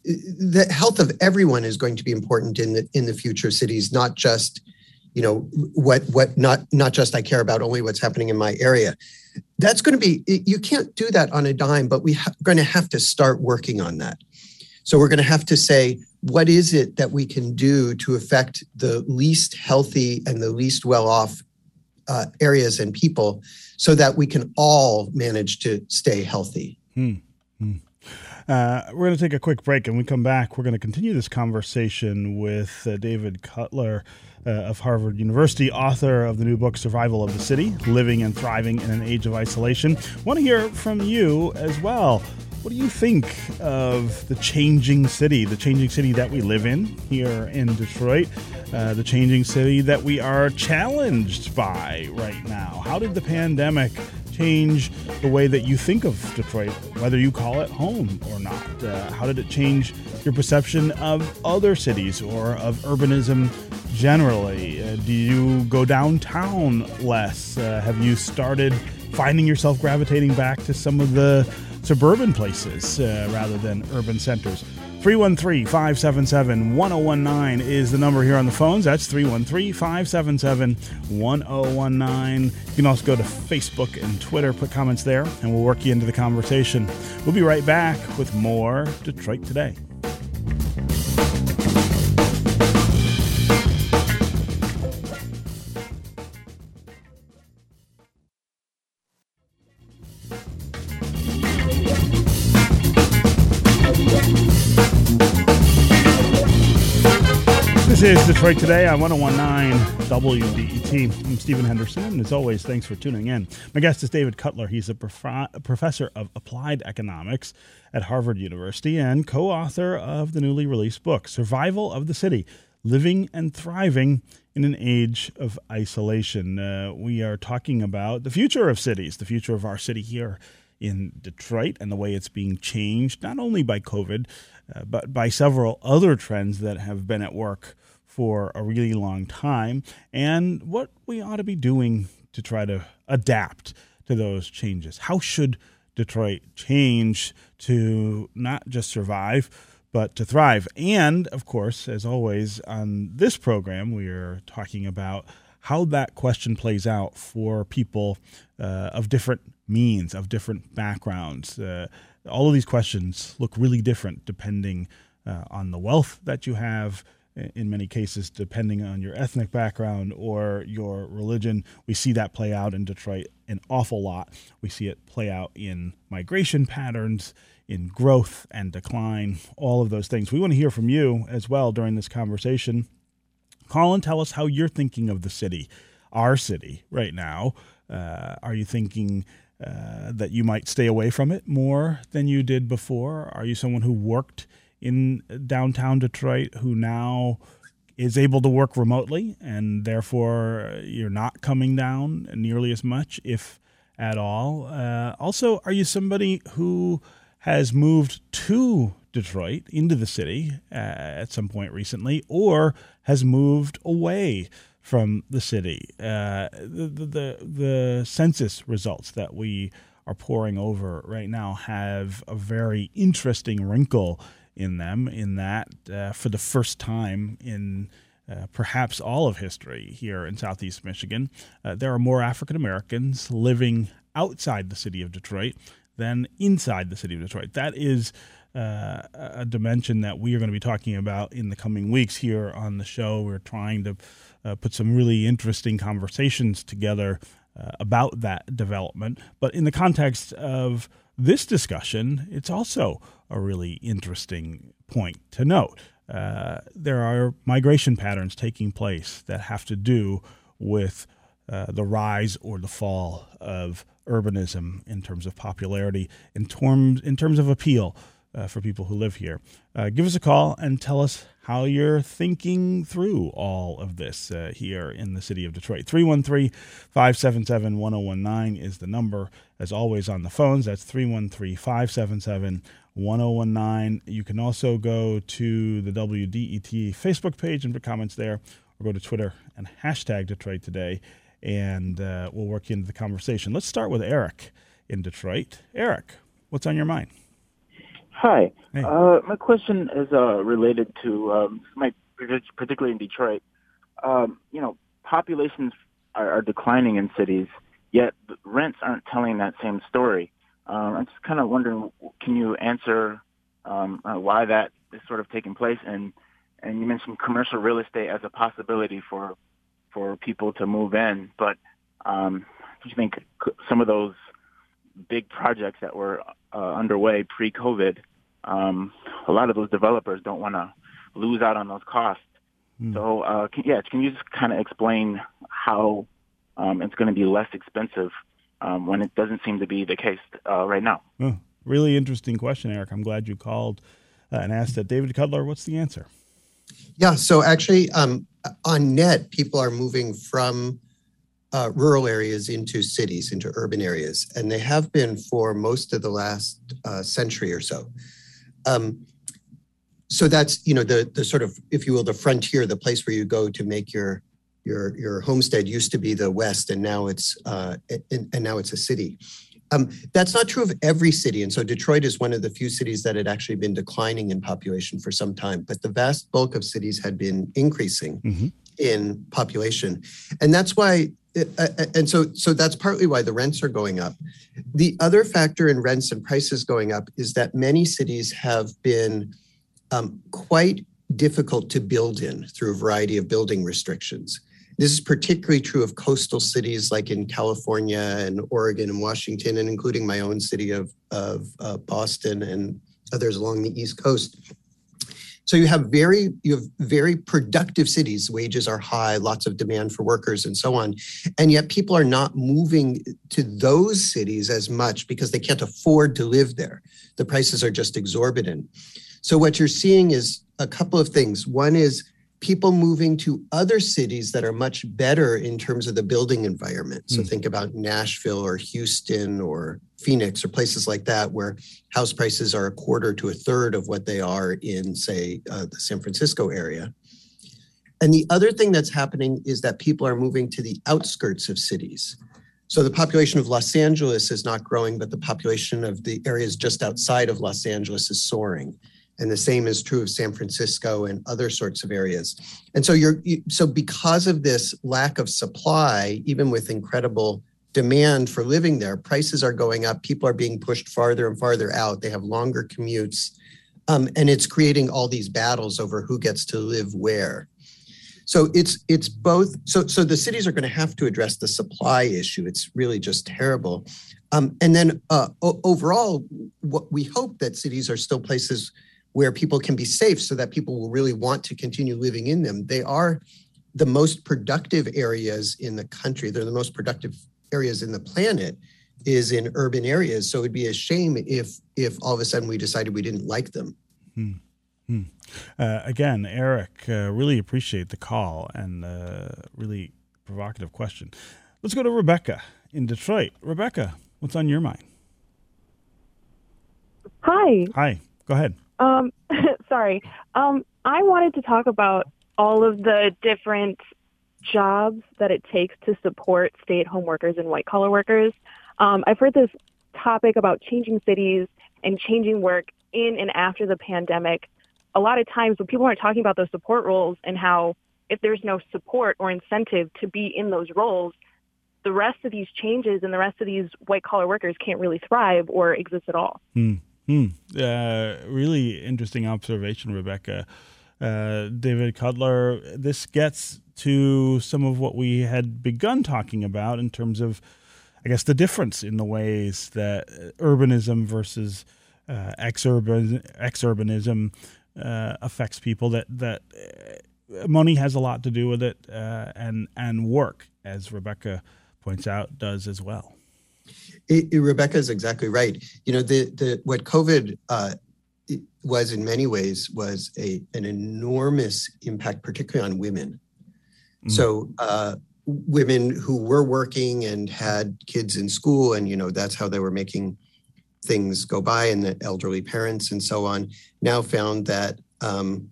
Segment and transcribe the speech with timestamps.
[0.05, 3.93] the health of everyone is going to be important in the in the future cities
[3.93, 4.61] not just
[5.15, 5.41] you know
[5.75, 8.95] what what not not just i care about only what's happening in my area
[9.59, 12.59] that's going to be you can't do that on a dime but we're ha- going
[12.59, 14.19] to have to start working on that
[14.85, 18.15] so we're going to have to say what is it that we can do to
[18.15, 21.43] affect the least healthy and the least well off
[22.09, 23.43] uh, areas and people
[23.77, 26.79] so that we can all manage to stay healthy.
[26.95, 27.15] Hmm.
[27.59, 27.77] Hmm.
[28.49, 30.57] Uh, we're going to take a quick break and we come back.
[30.57, 34.05] We're going to continue this conversation with uh, David Cutler
[34.47, 38.37] uh, of Harvard University, author of the new book Survival of the City Living and
[38.37, 39.97] Thriving in an Age of Isolation.
[40.25, 42.23] Want to hear from you as well.
[42.63, 43.25] What do you think
[43.61, 48.29] of the changing city, the changing city that we live in here in Detroit,
[48.73, 52.83] uh, the changing city that we are challenged by right now?
[52.85, 53.93] How did the pandemic
[54.39, 56.71] change the way that you think of Detroit,
[57.01, 58.85] whether you call it home or not?
[58.85, 59.93] Uh, how did it change
[60.25, 63.51] your perception of other cities or of urbanism
[63.95, 64.83] generally?
[64.83, 67.59] Uh, do you go downtown less?
[67.59, 68.73] Uh, have you started
[69.13, 71.45] finding yourself gravitating back to some of the
[71.83, 74.65] suburban places uh, rather than urban centers.
[75.01, 78.85] 313 577 1019 is the number here on the phones.
[78.85, 80.75] That's 313 577
[81.09, 82.45] 1019.
[82.45, 85.93] You can also go to Facebook and Twitter, put comments there, and we'll work you
[85.93, 86.89] into the conversation.
[87.25, 89.77] We'll be right back with more Detroit Today.
[108.09, 109.79] Is Detroit Today on 1019
[110.09, 111.27] WDET.
[111.27, 113.47] I'm Stephen Henderson, and as always, thanks for tuning in.
[113.75, 114.67] My guest is David Cutler.
[114.67, 117.53] He's a, prof- professor of applied economics
[117.93, 122.47] at Harvard University and co author of the newly released book, Survival of the City
[122.83, 124.23] Living and Thriving
[124.55, 126.59] in an Age of Isolation.
[126.59, 130.39] Uh, we are talking about the future of cities, the future of our city here
[130.81, 134.27] in Detroit, and the way it's being changed, not only by COVID,
[134.75, 137.77] uh, but by several other trends that have been at work
[138.19, 139.81] for a really long time
[140.13, 143.73] and what we ought to be doing to try to adapt
[144.07, 144.99] to those changes.
[144.99, 145.57] How should
[145.95, 149.49] Detroit change to not just survive,
[149.93, 150.67] but to thrive?
[150.77, 155.25] And of course, as always, on this program, we are talking about
[155.61, 158.19] how that question plays out for people
[158.59, 161.57] uh, of different means, of different backgrounds.
[161.57, 161.87] Uh,
[162.29, 164.89] all of these questions look really different depending
[165.25, 167.05] uh, on the wealth that you have,
[167.55, 171.65] in many cases, depending on your ethnic background or your religion.
[171.87, 174.29] We see that play out in Detroit an awful lot.
[174.61, 177.33] We see it play out in migration patterns,
[177.69, 180.33] in growth and decline, all of those things.
[180.33, 182.87] We want to hear from you as well during this conversation.
[183.69, 185.69] Call and tell us how you're thinking of the city,
[186.13, 187.53] our city, right now.
[187.91, 189.25] Uh, are you thinking
[189.65, 193.31] uh, that you might stay away from it more than you did before?
[193.35, 194.47] Are you someone who worked?
[194.81, 197.39] In downtown Detroit who now
[197.97, 203.59] is able to work remotely, and therefore you're not coming down nearly as much, if
[203.99, 204.67] at all.
[204.67, 207.03] Uh, also, are you somebody who
[207.41, 213.79] has moved to Detroit into the city uh, at some point recently, or has moved
[213.85, 214.49] away
[214.81, 215.81] from the city?
[215.99, 219.73] Uh, the, the the census results that we
[220.07, 224.21] are pouring over right now have a very interesting wrinkle
[224.59, 227.89] in them, in that uh, for the first time in
[228.31, 231.31] uh, perhaps all of history here in Southeast Michigan,
[231.65, 235.55] uh, there are more African Americans living outside the city of Detroit
[235.97, 237.53] than inside the city of Detroit.
[237.55, 238.13] That is
[238.55, 242.17] uh, a dimension that we are going to be talking about in the coming weeks
[242.17, 243.23] here on the show.
[243.23, 243.97] We're trying to
[244.45, 247.21] uh, put some really interesting conversations together
[247.59, 249.19] uh, about that development.
[249.41, 250.89] But in the context of
[251.19, 255.81] this discussion, it's also a really interesting point to note.
[256.09, 260.23] Uh, there are migration patterns taking place that have to do
[260.59, 261.07] with
[261.51, 267.17] uh, the rise or the fall of urbanism in terms of popularity, in terms in
[267.17, 267.95] terms of appeal
[268.35, 269.41] uh, for people who live here.
[269.75, 274.31] Uh, give us a call and tell us how you're thinking through all of this
[274.31, 275.87] uh, here in the city of Detroit.
[275.87, 276.51] 313
[276.91, 280.67] 577 1019 is the number, as always, on the phones.
[280.67, 284.03] That's 313 577 1019.
[284.05, 288.41] You can also go to the WDET Facebook page and put comments there,
[288.79, 291.01] or go to Twitter and hashtag Detroit Today
[291.43, 293.55] and uh, we'll work into the conversation.
[293.55, 294.51] Let's start with Eric
[294.87, 295.61] in Detroit.
[295.75, 296.13] Eric,
[296.51, 297.09] what's on your mind?
[298.21, 298.51] Hi.
[298.73, 298.83] Hey.
[298.83, 301.93] Uh, my question is uh, related to um, my
[302.57, 303.45] particularly in Detroit.
[304.03, 305.73] Um, you know, populations
[306.17, 307.47] are, are, declining in cities,
[307.93, 308.15] yet
[308.45, 310.33] rents aren't telling that same story.
[310.67, 313.21] Um, I'm just kind of wondering, can you answer
[313.65, 315.79] um, uh, why that is sort of taking place?
[315.87, 316.13] And
[316.61, 319.37] and you mentioned commercial real estate as a possibility for
[319.95, 321.31] for people to move in.
[321.39, 321.57] But
[322.05, 322.45] um,
[322.83, 323.15] do you think
[323.69, 324.15] some of those
[325.09, 326.21] big projects that were
[326.53, 327.99] uh, underway pre-COVID,
[328.45, 328.93] um,
[329.27, 330.73] a lot of those developers don't want to
[331.15, 332.23] lose out on those costs.
[332.81, 332.95] Mm.
[332.95, 336.07] So, uh, can, yeah, can you just kind of explain how
[336.57, 338.11] um, it's going to be less expensive
[338.61, 340.19] um, when it doesn't seem to be the case
[340.49, 341.03] uh, right now?
[341.21, 342.93] Oh, really interesting question, Eric.
[342.93, 343.81] I'm glad you called
[344.33, 344.89] uh, and asked that.
[344.89, 346.07] David Cutler, what's the answer?
[346.97, 348.27] Yeah, so actually, um,
[348.65, 350.81] on net, people are moving from
[351.53, 356.03] uh, rural areas into cities, into urban areas, and they have been for most of
[356.03, 357.91] the last uh, century or so.
[358.67, 359.07] Um,
[360.11, 363.07] so that's you know the the sort of if you will the frontier, the place
[363.07, 364.23] where you go to make your
[364.65, 367.77] your your homestead used to be the west, and now it's uh,
[368.11, 369.19] and, and now it's a city.
[369.71, 371.43] Um, that's not true of every city.
[371.43, 374.41] And so Detroit is one of the few cities that had actually been declining in
[374.41, 378.47] population for some time, but the vast bulk of cities had been increasing mm-hmm.
[378.79, 380.03] in population.
[380.41, 381.11] And that's why
[381.95, 384.15] and so so that's partly why the rents are going up.
[384.75, 389.35] The other factor in rents and prices going up is that many cities have been
[389.91, 390.85] um, quite
[391.17, 394.41] difficult to build in through a variety of building restrictions.
[394.79, 399.69] This is particularly true of coastal cities like in California and Oregon and Washington, and
[399.69, 402.81] including my own city of, of uh, Boston and
[403.13, 404.53] others along the East Coast.
[405.49, 408.31] So you have very you have very productive cities.
[408.31, 410.95] Wages are high, lots of demand for workers, and so on.
[411.39, 416.15] And yet people are not moving to those cities as much because they can't afford
[416.17, 416.83] to live there.
[417.17, 418.67] The prices are just exorbitant.
[419.23, 421.47] So what you're seeing is a couple of things.
[421.47, 422.05] One is
[422.41, 427.03] people moving to other cities that are much better in terms of the building environment.
[427.07, 427.29] So mm.
[427.29, 431.57] think about Nashville or Houston or Phoenix or places like that, where
[431.93, 435.67] house prices are a quarter to a third of what they are in, say, uh,
[435.67, 436.95] the San Francisco area.
[438.01, 441.59] And the other thing that's happening is that people are moving to the outskirts of
[441.59, 442.17] cities.
[442.69, 446.55] So the population of Los Angeles is not growing, but the population of the areas
[446.55, 448.79] just outside of Los Angeles is soaring
[449.19, 452.41] and the same is true of San Francisco and other sorts of areas.
[452.75, 457.43] And so you're you, so because of this lack of supply, even with incredible
[457.73, 460.03] demand for living there, prices are going up.
[460.03, 462.01] People are being pushed farther and farther out.
[462.01, 463.37] They have longer commutes,
[463.89, 467.49] um, and it's creating all these battles over who gets to live where.
[468.25, 469.57] So it's it's both.
[469.65, 472.47] So so the cities are going to have to address the supply issue.
[472.47, 473.87] It's really just terrible.
[474.31, 476.25] Um, and then uh, o- overall,
[476.61, 478.71] what we hope that cities are still places
[479.19, 482.41] where people can be safe so that people will really want to continue living in
[482.41, 482.65] them.
[482.67, 483.21] They are
[483.75, 486.31] the most productive areas in the country.
[486.31, 487.17] They're the most productive
[487.53, 488.57] areas in the planet
[489.07, 490.31] is in urban areas.
[490.31, 493.27] So it'd be a shame if if all of a sudden we decided we didn't
[493.27, 493.75] like them.
[494.15, 494.35] Hmm.
[494.87, 495.03] Hmm.
[495.59, 499.95] Uh, again, Eric, uh, really appreciate the call and uh, really
[500.27, 501.11] provocative question.
[501.61, 502.41] Let's go to Rebecca
[502.73, 503.33] in Detroit.
[503.43, 504.85] Rebecca, what's on your mind?
[507.23, 507.67] Hi.
[507.75, 508.01] Hi.
[508.25, 508.55] Go ahead.
[508.79, 509.13] Um,
[509.69, 510.03] sorry.
[510.35, 513.81] Um, I wanted to talk about all of the different
[514.41, 518.33] jobs that it takes to support stay-at-home workers and white-collar workers.
[518.79, 519.51] Um, I've heard this
[520.03, 521.49] topic about changing cities
[521.83, 524.49] and changing work in and after the pandemic.
[524.95, 527.75] A lot of times when people aren't talking about those support roles and how
[528.09, 531.13] if there's no support or incentive to be in those roles,
[531.85, 535.01] the rest of these changes and the rest of these white collar workers can't really
[535.07, 536.41] thrive or exist at all.
[536.57, 536.81] Mm.
[537.09, 537.29] Hmm.
[537.59, 540.47] Uh, really interesting observation, Rebecca.
[541.01, 546.91] Uh, David Cutler, this gets to some of what we had begun talking about in
[546.91, 547.41] terms of,
[548.05, 550.07] I guess, the difference in the ways that
[550.37, 551.65] urbanism versus
[552.09, 554.35] uh, exurban, exurbanism
[554.79, 555.89] uh, affects people.
[555.89, 560.49] That that uh, money has a lot to do with it, uh, and and work,
[560.63, 561.43] as Rebecca
[561.81, 563.18] points out, does as well.
[564.09, 565.63] It, it, Rebecca is exactly right.
[565.85, 567.75] You know, the the what COVID uh,
[568.65, 573.21] was in many ways was a an enormous impact, particularly on women.
[574.07, 574.11] Mm.
[574.11, 574.97] So uh,
[575.27, 579.59] women who were working and had kids in school, and you know that's how they
[579.59, 580.17] were making
[580.85, 583.51] things go by, and the elderly parents and so on
[583.83, 584.79] now found that.
[585.01, 585.51] Um,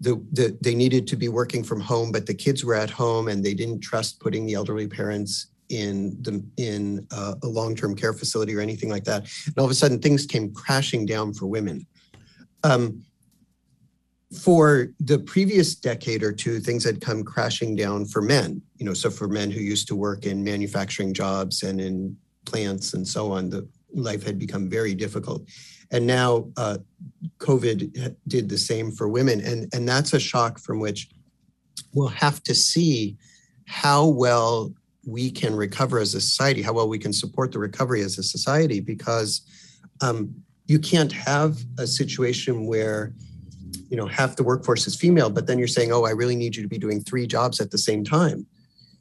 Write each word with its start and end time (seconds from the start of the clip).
the, 0.00 0.24
the, 0.30 0.56
they 0.60 0.76
needed 0.76 1.08
to 1.08 1.16
be 1.16 1.28
working 1.28 1.64
from 1.64 1.80
home, 1.80 2.12
but 2.12 2.24
the 2.24 2.34
kids 2.34 2.64
were 2.64 2.76
at 2.76 2.88
home 2.88 3.26
and 3.26 3.44
they 3.44 3.52
didn't 3.52 3.80
trust 3.80 4.20
putting 4.20 4.46
the 4.46 4.54
elderly 4.54 4.86
parents 4.86 5.48
in 5.68 6.16
the 6.22 6.44
in 6.56 7.06
uh, 7.10 7.34
a 7.42 7.46
long-term 7.46 7.94
care 7.94 8.12
facility 8.12 8.54
or 8.54 8.60
anything 8.60 8.88
like 8.88 9.04
that. 9.04 9.28
And 9.46 9.54
all 9.58 9.64
of 9.64 9.70
a 9.70 9.74
sudden, 9.74 9.98
things 9.98 10.26
came 10.26 10.52
crashing 10.52 11.06
down 11.06 11.34
for 11.34 11.46
women. 11.46 11.86
Um, 12.64 13.04
for 14.42 14.88
the 15.00 15.18
previous 15.18 15.74
decade 15.74 16.22
or 16.22 16.32
two, 16.32 16.60
things 16.60 16.84
had 16.84 17.00
come 17.00 17.24
crashing 17.24 17.76
down 17.76 18.04
for 18.04 18.20
men. 18.20 18.60
You 18.76 18.84
know, 18.84 18.94
so 18.94 19.10
for 19.10 19.26
men 19.26 19.50
who 19.50 19.60
used 19.60 19.88
to 19.88 19.96
work 19.96 20.26
in 20.26 20.44
manufacturing 20.44 21.14
jobs 21.14 21.62
and 21.62 21.80
in 21.80 22.16
plants 22.44 22.92
and 22.92 23.08
so 23.08 23.32
on, 23.32 23.48
the 23.48 23.66
life 23.94 24.22
had 24.22 24.38
become 24.38 24.68
very 24.68 24.94
difficult. 24.94 25.48
And 25.90 26.06
now 26.06 26.50
uh, 26.58 26.78
COVID 27.38 28.14
did 28.26 28.48
the 28.48 28.58
same 28.58 28.90
for 28.92 29.08
women, 29.08 29.40
and 29.40 29.72
and 29.72 29.88
that's 29.88 30.12
a 30.12 30.20
shock 30.20 30.58
from 30.58 30.80
which 30.80 31.08
we'll 31.94 32.08
have 32.08 32.42
to 32.42 32.54
see 32.54 33.16
how 33.64 34.06
well 34.06 34.72
we 35.08 35.30
can 35.30 35.56
recover 35.56 35.98
as 35.98 36.14
a 36.14 36.20
society, 36.20 36.60
how 36.60 36.74
well 36.74 36.88
we 36.88 36.98
can 36.98 37.12
support 37.12 37.50
the 37.50 37.58
recovery 37.58 38.02
as 38.02 38.18
a 38.18 38.22
society, 38.22 38.78
because 38.78 39.40
um, 40.02 40.34
you 40.66 40.78
can't 40.78 41.12
have 41.12 41.58
a 41.78 41.86
situation 41.86 42.66
where 42.66 43.14
you 43.90 43.96
know 43.96 44.06
half 44.06 44.36
the 44.36 44.42
workforce 44.42 44.86
is 44.86 44.94
female, 44.94 45.30
but 45.30 45.46
then 45.46 45.58
you're 45.58 45.66
saying, 45.66 45.92
oh, 45.92 46.04
I 46.04 46.10
really 46.10 46.36
need 46.36 46.54
you 46.54 46.62
to 46.62 46.68
be 46.68 46.78
doing 46.78 47.00
three 47.00 47.26
jobs 47.26 47.60
at 47.60 47.70
the 47.70 47.78
same 47.78 48.04
time, 48.04 48.46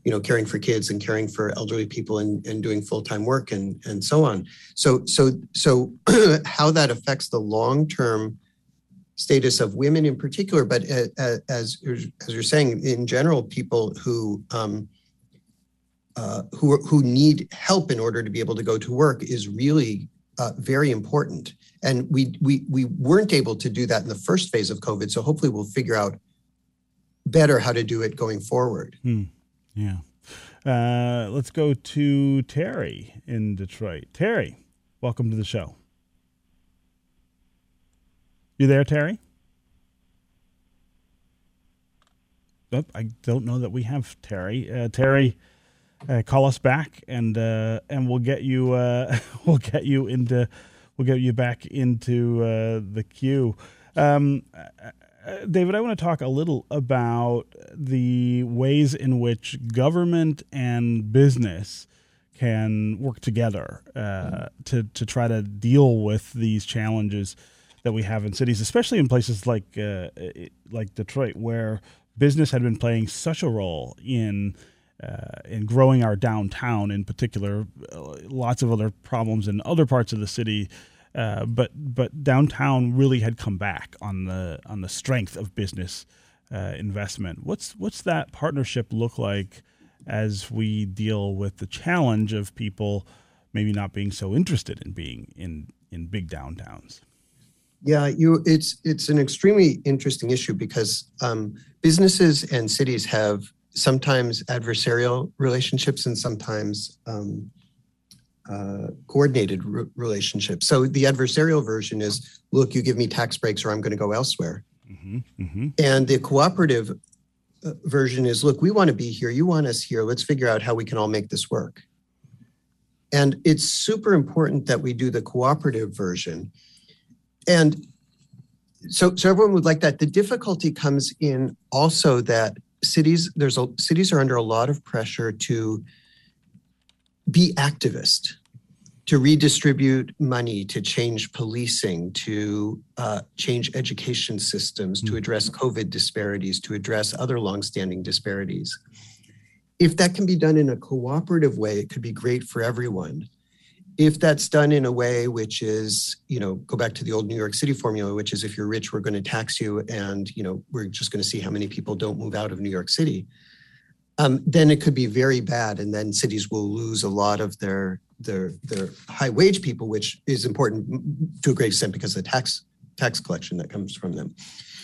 you 0.05 0.11
know, 0.11 0.19
caring 0.19 0.45
for 0.45 0.59
kids 0.59 0.89
and 0.89 1.01
caring 1.05 1.27
for 1.27 1.55
elderly 1.57 1.85
people 1.85 2.19
and, 2.19 2.45
and 2.47 2.63
doing 2.63 2.81
full-time 2.81 3.25
work 3.25 3.51
and 3.51 3.81
and 3.85 4.03
so 4.03 4.23
on. 4.23 4.45
So 4.75 5.05
so 5.05 5.31
so 5.53 5.93
how 6.45 6.71
that 6.71 6.89
affects 6.89 7.29
the 7.29 7.39
long-term 7.39 8.39
status 9.17 9.59
of 9.59 9.73
women 9.73 10.05
in 10.05 10.15
particular, 10.15 10.63
but 10.63 10.85
as 10.85 11.41
as, 11.49 11.77
you're 12.29 12.43
saying, 12.43 12.85
in 12.85 13.05
general, 13.05 13.43
people 13.43 13.93
who 14.03 14.41
um, 14.51 14.87
uh, 16.17 16.41
who, 16.53 16.77
who 16.83 17.03
need 17.03 17.47
help 17.53 17.91
in 17.91 17.99
order 17.99 18.23
to 18.23 18.29
be 18.29 18.39
able 18.39 18.55
to 18.55 18.63
go 18.63 18.77
to 18.77 18.91
work 18.91 19.23
is 19.23 19.47
really 19.47 20.09
uh, 20.39 20.51
very 20.57 20.91
important. 20.91 21.53
And 21.83 22.09
we, 22.09 22.35
we, 22.41 22.63
we 22.69 22.85
weren't 22.85 23.33
able 23.33 23.55
to 23.55 23.69
do 23.69 23.85
that 23.85 24.01
in 24.01 24.07
the 24.07 24.15
first 24.15 24.51
phase 24.51 24.69
of 24.69 24.79
COVID. 24.79 25.11
So 25.11 25.21
hopefully 25.21 25.49
we'll 25.49 25.65
figure 25.65 25.95
out 25.95 26.19
better 27.27 27.59
how 27.59 27.71
to 27.71 27.83
do 27.83 28.01
it 28.01 28.15
going 28.15 28.39
forward. 28.39 28.97
Hmm. 29.03 29.23
Yeah. 29.75 29.97
Uh, 30.65 31.29
let's 31.29 31.51
go 31.51 31.73
to 31.73 32.41
Terry 32.43 33.13
in 33.27 33.55
Detroit. 33.55 34.05
Terry, 34.11 34.65
welcome 35.01 35.29
to 35.29 35.37
the 35.37 35.45
show. 35.45 35.75
You 38.57 38.65
there, 38.65 38.83
Terry? 38.83 39.19
Oh, 42.71 42.83
I 42.93 43.03
don't 43.21 43.45
know 43.45 43.59
that 43.59 43.71
we 43.71 43.83
have 43.83 44.19
Terry. 44.21 44.69
Uh, 44.69 44.89
Terry 44.89 45.37
uh, 46.07 46.21
call 46.25 46.45
us 46.45 46.57
back 46.57 47.03
and 47.07 47.37
uh, 47.37 47.79
and 47.89 48.09
we'll 48.09 48.19
get 48.19 48.43
you 48.43 48.73
uh, 48.73 49.17
we'll 49.45 49.57
get 49.57 49.85
you 49.85 50.07
into 50.07 50.47
we'll 50.95 51.05
get 51.05 51.19
you 51.19 51.33
back 51.33 51.65
into 51.65 52.43
uh, 52.43 52.81
the 52.91 53.03
queue. 53.07 53.55
Um, 53.95 54.43
uh, 54.53 55.45
David, 55.49 55.75
I 55.75 55.81
want 55.81 55.97
to 55.97 56.03
talk 56.03 56.21
a 56.21 56.27
little 56.27 56.65
about 56.71 57.47
the 57.73 58.43
ways 58.43 58.93
in 58.93 59.19
which 59.19 59.57
government 59.73 60.43
and 60.53 61.11
business 61.11 61.87
can 62.37 62.97
work 62.99 63.19
together 63.19 63.81
uh, 63.95 64.47
to 64.65 64.83
to 64.83 65.05
try 65.05 65.27
to 65.27 65.41
deal 65.41 66.03
with 66.03 66.31
these 66.33 66.65
challenges 66.65 67.35
that 67.83 67.91
we 67.91 68.03
have 68.03 68.23
in 68.25 68.33
cities, 68.33 68.61
especially 68.61 68.99
in 68.99 69.07
places 69.07 69.47
like 69.47 69.77
like 70.71 70.95
Detroit, 70.95 71.35
where 71.35 71.81
business 72.17 72.51
had 72.51 72.61
been 72.61 72.77
playing 72.77 73.07
such 73.07 73.43
a 73.43 73.49
role 73.49 73.97
in 74.03 74.55
uh, 75.03 75.41
in 75.45 75.65
growing 75.65 76.03
our 76.03 76.15
downtown 76.15 76.91
in 76.91 77.03
particular. 77.03 77.67
Uh, 77.91 78.17
lots 78.23 78.61
of 78.61 78.71
other 78.71 78.89
problems 78.89 79.47
in 79.47 79.61
other 79.65 79.85
parts 79.85 80.13
of 80.13 80.19
the 80.19 80.27
city. 80.27 80.69
Uh, 81.15 81.45
but 81.45 81.71
but 81.75 82.23
downtown 82.23 82.95
really 82.95 83.21
had 83.21 83.37
come 83.37 83.57
back 83.57 83.95
on 84.01 84.25
the 84.25 84.59
on 84.65 84.81
the 84.81 84.89
strength 84.89 85.35
of 85.35 85.55
business 85.55 86.05
uh, 86.51 86.73
investment. 86.77 87.39
What's 87.43 87.75
what's 87.75 88.01
that 88.03 88.31
partnership 88.31 88.87
look 88.91 89.17
like 89.17 89.63
as 90.05 90.51
we 90.51 90.85
deal 90.85 91.35
with 91.35 91.57
the 91.57 91.65
challenge 91.65 92.33
of 92.33 92.53
people 92.55 93.07
maybe 93.53 93.73
not 93.73 93.93
being 93.93 94.11
so 94.11 94.35
interested 94.35 94.81
in 94.85 94.91
being 94.91 95.33
in 95.35 95.67
in 95.91 96.07
big 96.07 96.29
downtowns? 96.29 97.01
Yeah, 97.83 98.07
you 98.07 98.43
it's 98.45 98.77
it's 98.83 99.09
an 99.09 99.17
extremely 99.19 99.81
interesting 99.85 100.29
issue 100.31 100.53
because 100.53 101.05
um, 101.21 101.55
businesses 101.81 102.43
and 102.51 102.69
cities 102.69 103.05
have 103.05 103.51
sometimes 103.77 104.43
adversarial 104.45 105.31
relationships 105.37 106.05
and 106.05 106.17
sometimes 106.17 106.97
um, 107.05 107.49
uh, 108.49 108.87
coordinated 109.07 109.63
re- 109.63 109.85
relationships. 109.95 110.67
So 110.67 110.87
the 110.87 111.03
adversarial 111.03 111.63
version 111.63 112.01
is, 112.01 112.41
look, 112.51 112.73
you 112.73 112.81
give 112.81 112.97
me 112.97 113.07
tax 113.07 113.37
breaks 113.37 113.63
or 113.63 113.71
I'm 113.71 113.81
going 113.81 113.91
to 113.91 113.97
go 113.97 114.13
elsewhere. 114.13 114.63
Mm-hmm, 114.91 115.17
mm-hmm. 115.43 115.67
And 115.77 116.07
the 116.07 116.17
cooperative 116.17 116.91
uh, 117.63 117.73
version 117.83 118.25
is, 118.25 118.43
look, 118.43 118.61
we 118.61 118.71
want 118.71 118.87
to 118.87 118.95
be 118.95 119.11
here. 119.11 119.29
You 119.29 119.45
want 119.45 119.67
us 119.67 119.81
here. 119.81 120.03
Let's 120.03 120.23
figure 120.23 120.47
out 120.47 120.61
how 120.61 120.73
we 120.73 120.85
can 120.85 120.97
all 120.97 121.07
make 121.07 121.29
this 121.29 121.51
work. 121.51 121.83
And 123.13 123.39
it's 123.45 123.63
super 123.63 124.13
important 124.13 124.65
that 124.65 124.81
we 124.81 124.93
do 124.93 125.11
the 125.11 125.21
cooperative 125.21 125.95
version. 125.95 126.51
And 127.47 127.85
so, 128.89 129.15
so 129.15 129.29
everyone 129.29 129.53
would 129.53 129.65
like 129.65 129.81
that. 129.81 129.99
The 129.99 130.05
difficulty 130.05 130.71
comes 130.71 131.13
in 131.19 131.55
also 131.71 132.21
that 132.21 132.57
cities 132.83 133.31
there's 133.35 133.57
a 133.57 133.67
cities 133.79 134.11
are 134.11 134.19
under 134.19 134.35
a 134.35 134.41
lot 134.41 134.69
of 134.69 134.83
pressure 134.83 135.31
to 135.31 135.83
be 137.29 137.53
activist 137.55 138.33
to 139.05 139.19
redistribute 139.19 140.13
money 140.19 140.65
to 140.65 140.81
change 140.81 141.31
policing 141.31 142.11
to 142.13 142.81
uh, 142.97 143.21
change 143.37 143.71
education 143.73 144.37
systems 144.37 145.01
to 145.01 145.13
mm. 145.13 145.17
address 145.17 145.49
covid 145.49 145.89
disparities 145.89 146.59
to 146.61 146.73
address 146.73 147.13
other 147.17 147.39
longstanding 147.39 148.03
disparities 148.03 148.77
if 149.79 149.95
that 149.97 150.13
can 150.13 150.25
be 150.25 150.35
done 150.35 150.57
in 150.57 150.69
a 150.69 150.77
cooperative 150.77 151.57
way 151.57 151.79
it 151.79 151.89
could 151.89 152.01
be 152.01 152.11
great 152.11 152.43
for 152.43 152.61
everyone 152.61 153.27
if 153.97 154.19
that's 154.19 154.47
done 154.47 154.71
in 154.71 154.85
a 154.85 154.91
way 154.91 155.27
which 155.27 155.61
is 155.61 156.17
you 156.27 156.39
know 156.39 156.55
go 156.55 156.77
back 156.77 156.93
to 156.93 157.03
the 157.03 157.11
old 157.11 157.27
new 157.27 157.35
york 157.35 157.53
city 157.53 157.73
formula 157.73 158.13
which 158.13 158.33
is 158.33 158.43
if 158.43 158.55
you're 158.55 158.67
rich 158.67 158.93
we're 158.93 158.99
going 158.99 159.13
to 159.13 159.21
tax 159.21 159.59
you 159.59 159.79
and 159.89 160.29
you 160.35 160.43
know 160.43 160.63
we're 160.71 160.85
just 160.85 161.11
going 161.11 161.21
to 161.21 161.27
see 161.27 161.39
how 161.39 161.49
many 161.49 161.67
people 161.67 161.95
don't 161.95 162.17
move 162.17 162.35
out 162.35 162.51
of 162.51 162.59
new 162.59 162.69
york 162.69 162.89
city 162.89 163.27
um, 164.17 164.41
then 164.45 164.71
it 164.71 164.81
could 164.81 164.93
be 164.93 165.05
very 165.05 165.41
bad. 165.41 165.79
And 165.79 165.93
then 165.93 166.11
cities 166.11 166.49
will 166.49 166.69
lose 166.69 167.03
a 167.03 167.09
lot 167.09 167.39
of 167.39 167.57
their 167.59 167.99
their 168.19 168.53
their 168.63 168.89
high 169.07 169.29
wage 169.29 169.61
people 169.61 169.87
which 169.87 170.19
is 170.25 170.43
important 170.43 170.87
to 171.43 171.51
a 171.51 171.53
great 171.53 171.67
extent 171.67 171.93
because 171.93 172.15
of 172.15 172.23
the 172.23 172.29
tax 172.29 172.65
tax 172.95 173.19
collection 173.19 173.57
that 173.57 173.69
comes 173.69 173.95
from 173.95 174.13
them. 174.13 174.35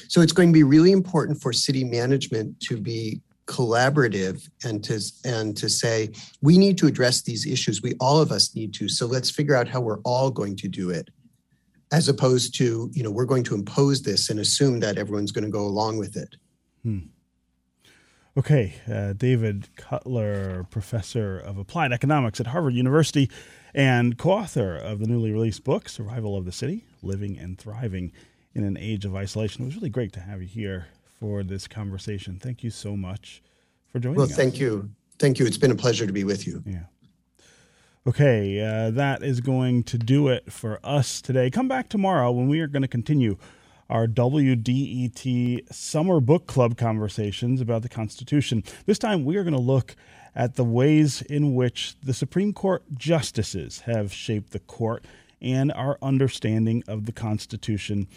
So 0.07 0.22
it's 0.22 0.34
going 0.34 0.49
to 0.49 0.53
be 0.53 0.64
really 0.64 0.91
important 0.91 1.41
for 1.41 1.51
city 1.51 1.84
management 1.84 2.59
to 2.68 2.78
be 2.78 3.22
collaborative 3.45 4.49
and 4.63 4.83
to 4.85 5.01
and 5.25 5.55
to 5.57 5.69
say 5.69 6.09
we 6.41 6.57
need 6.57 6.77
to 6.77 6.87
address 6.87 7.21
these 7.21 7.45
issues. 7.45 7.81
We 7.81 7.93
all 7.99 8.21
of 8.21 8.31
us 8.31 8.55
need 8.55 8.73
to. 8.75 8.87
So 8.87 9.05
let's 9.05 9.29
figure 9.29 9.55
out 9.55 9.67
how 9.67 9.81
we're 9.81 9.99
all 10.01 10.31
going 10.31 10.55
to 10.57 10.67
do 10.67 10.89
it. 10.89 11.09
As 11.91 12.07
opposed 12.07 12.55
to 12.57 12.89
you 12.93 13.03
know 13.03 13.11
we're 13.11 13.25
going 13.25 13.43
to 13.45 13.55
impose 13.55 14.01
this 14.01 14.29
and 14.29 14.39
assume 14.39 14.79
that 14.79 14.97
everyone's 14.97 15.31
going 15.31 15.45
to 15.45 15.51
go 15.51 15.65
along 15.65 15.97
with 15.97 16.15
it. 16.15 16.35
Hmm. 16.83 16.99
Okay, 18.35 18.73
uh, 18.91 19.13
David 19.13 19.67
Cutler, 19.75 20.65
professor 20.71 21.37
of 21.37 21.59
applied 21.59 21.91
economics 21.91 22.39
at 22.39 22.47
Harvard 22.47 22.73
University 22.73 23.29
and 23.75 24.17
co 24.17 24.31
author 24.31 24.75
of 24.75 24.99
the 24.99 25.05
newly 25.05 25.31
released 25.31 25.63
book, 25.63 25.87
Survival 25.87 26.35
of 26.35 26.45
the 26.45 26.51
City 26.51 26.85
Living 27.03 27.37
and 27.37 27.59
Thriving 27.59 28.11
in 28.55 28.63
an 28.63 28.77
Age 28.77 29.05
of 29.05 29.15
Isolation. 29.15 29.63
It 29.63 29.65
was 29.67 29.75
really 29.75 29.89
great 29.89 30.13
to 30.13 30.19
have 30.19 30.41
you 30.41 30.47
here 30.47 30.87
for 31.24 31.41
this 31.41 31.69
conversation. 31.69 32.38
Thank 32.38 32.65
you 32.65 32.69
so 32.69 32.97
much 32.97 33.41
for 33.88 33.97
joining 33.97 34.17
well, 34.17 34.26
us. 34.26 34.32
Well, 34.32 34.38
thank 34.38 34.59
you. 34.59 34.89
Thank 35.19 35.39
you. 35.39 35.45
It's 35.45 35.57
been 35.57 35.71
a 35.71 35.76
pleasure 35.76 36.05
to 36.05 36.11
be 36.11 36.26
with 36.26 36.45
you. 36.45 36.61
Yeah. 36.65 36.84
Okay, 38.05 38.59
uh, 38.59 38.91
that 38.91 39.24
is 39.24 39.39
going 39.39 39.84
to 39.84 39.97
do 39.97 40.28
it 40.28 40.51
for 40.51 40.82
us 40.84 41.21
today. 41.21 41.49
Come 41.49 41.69
back 41.69 41.88
tomorrow 41.88 42.30
when 42.30 42.49
we 42.49 42.59
are 42.59 42.67
going 42.67 42.82
to 42.82 42.89
continue 42.89 43.38
our 43.89 44.05
WDET 44.05 45.74
Summer 45.74 46.19
Book 46.19 46.45
Club 46.45 46.76
conversations 46.76 47.61
about 47.61 47.84
the 47.84 47.89
Constitution. 47.89 48.61
This 48.86 48.99
time 48.99 49.24
we 49.24 49.38
are 49.38 49.45
going 49.45 49.55
to 49.55 49.61
look 49.61 49.95
at 50.36 50.55
the 50.55 50.65
ways 50.65 51.21
in 51.21 51.55
which 51.55 51.95
the 52.03 52.13
Supreme 52.13 52.51
Court 52.51 52.84
justices 52.95 53.82
have 53.82 54.11
shaped 54.11 54.51
the 54.51 54.59
court 54.59 55.05
and 55.41 55.71
our 55.71 55.97
understanding 56.01 56.84
of 56.86 57.05
the 57.05 57.13
Constitution 57.13 58.09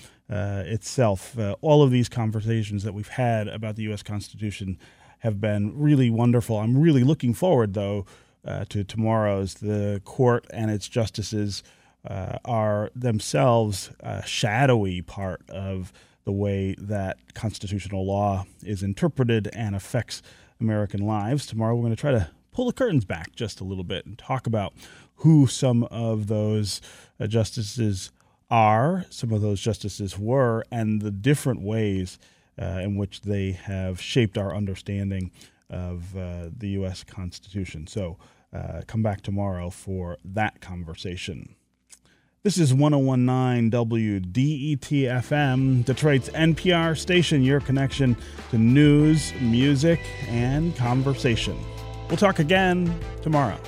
itself. 0.66 1.38
Uh, 1.38 1.56
all 1.60 1.82
of 1.82 1.90
these 1.90 2.08
conversations 2.08 2.82
that 2.82 2.94
we've 2.94 3.08
had 3.08 3.48
about 3.48 3.76
the 3.76 3.82
U.S. 3.84 4.02
Constitution 4.02 4.78
have 5.20 5.40
been 5.40 5.78
really 5.78 6.10
wonderful. 6.10 6.58
I'm 6.58 6.78
really 6.78 7.04
looking 7.04 7.34
forward, 7.34 7.74
though, 7.74 8.06
uh, 8.44 8.64
to 8.68 8.84
tomorrow's. 8.84 9.54
The 9.54 10.00
court 10.04 10.46
and 10.50 10.70
its 10.70 10.88
justices 10.88 11.62
uh, 12.08 12.38
are 12.44 12.90
themselves 12.94 13.90
a 14.00 14.24
shadowy 14.26 15.02
part 15.02 15.42
of 15.48 15.92
the 16.24 16.32
way 16.32 16.74
that 16.78 17.34
constitutional 17.34 18.06
law 18.06 18.44
is 18.62 18.82
interpreted 18.82 19.48
and 19.52 19.74
affects 19.74 20.22
American 20.60 21.00
lives. 21.06 21.46
Tomorrow, 21.46 21.74
we're 21.76 21.82
going 21.82 21.94
to 21.94 22.00
try 22.00 22.12
to 22.12 22.30
pull 22.52 22.66
the 22.66 22.72
curtains 22.72 23.04
back 23.04 23.34
just 23.34 23.60
a 23.60 23.64
little 23.64 23.84
bit 23.84 24.06
and 24.06 24.18
talk 24.18 24.46
about 24.46 24.74
who 25.16 25.46
some 25.46 25.84
of 25.84 26.26
those 26.26 26.80
uh, 27.20 27.26
justices 27.26 28.10
are, 28.50 29.04
some 29.10 29.32
of 29.32 29.40
those 29.40 29.60
justices 29.60 30.18
were, 30.18 30.64
and 30.70 31.00
the 31.02 31.10
different 31.10 31.62
ways 31.62 32.18
uh, 32.60 32.80
in 32.82 32.96
which 32.96 33.22
they 33.22 33.52
have 33.52 34.00
shaped 34.00 34.38
our 34.38 34.54
understanding 34.54 35.30
of 35.68 36.16
uh, 36.16 36.48
the 36.56 36.68
U.S. 36.70 37.04
Constitution. 37.04 37.86
So, 37.86 38.18
uh, 38.52 38.82
come 38.86 39.02
back 39.02 39.20
tomorrow 39.22 39.70
for 39.70 40.16
that 40.24 40.60
conversation. 40.60 41.56
This 42.42 42.58
is 42.58 42.72
1019 42.72 43.72
WDET 43.72 44.78
FM, 44.78 45.84
Detroit's 45.84 46.28
NPR 46.28 46.96
station, 46.96 47.42
your 47.42 47.60
connection 47.60 48.16
to 48.50 48.58
news, 48.58 49.32
music, 49.40 49.98
and 50.28 50.74
conversation. 50.76 51.58
We'll 52.08 52.18
talk 52.18 52.38
again 52.38 52.96
tomorrow. 53.20 53.58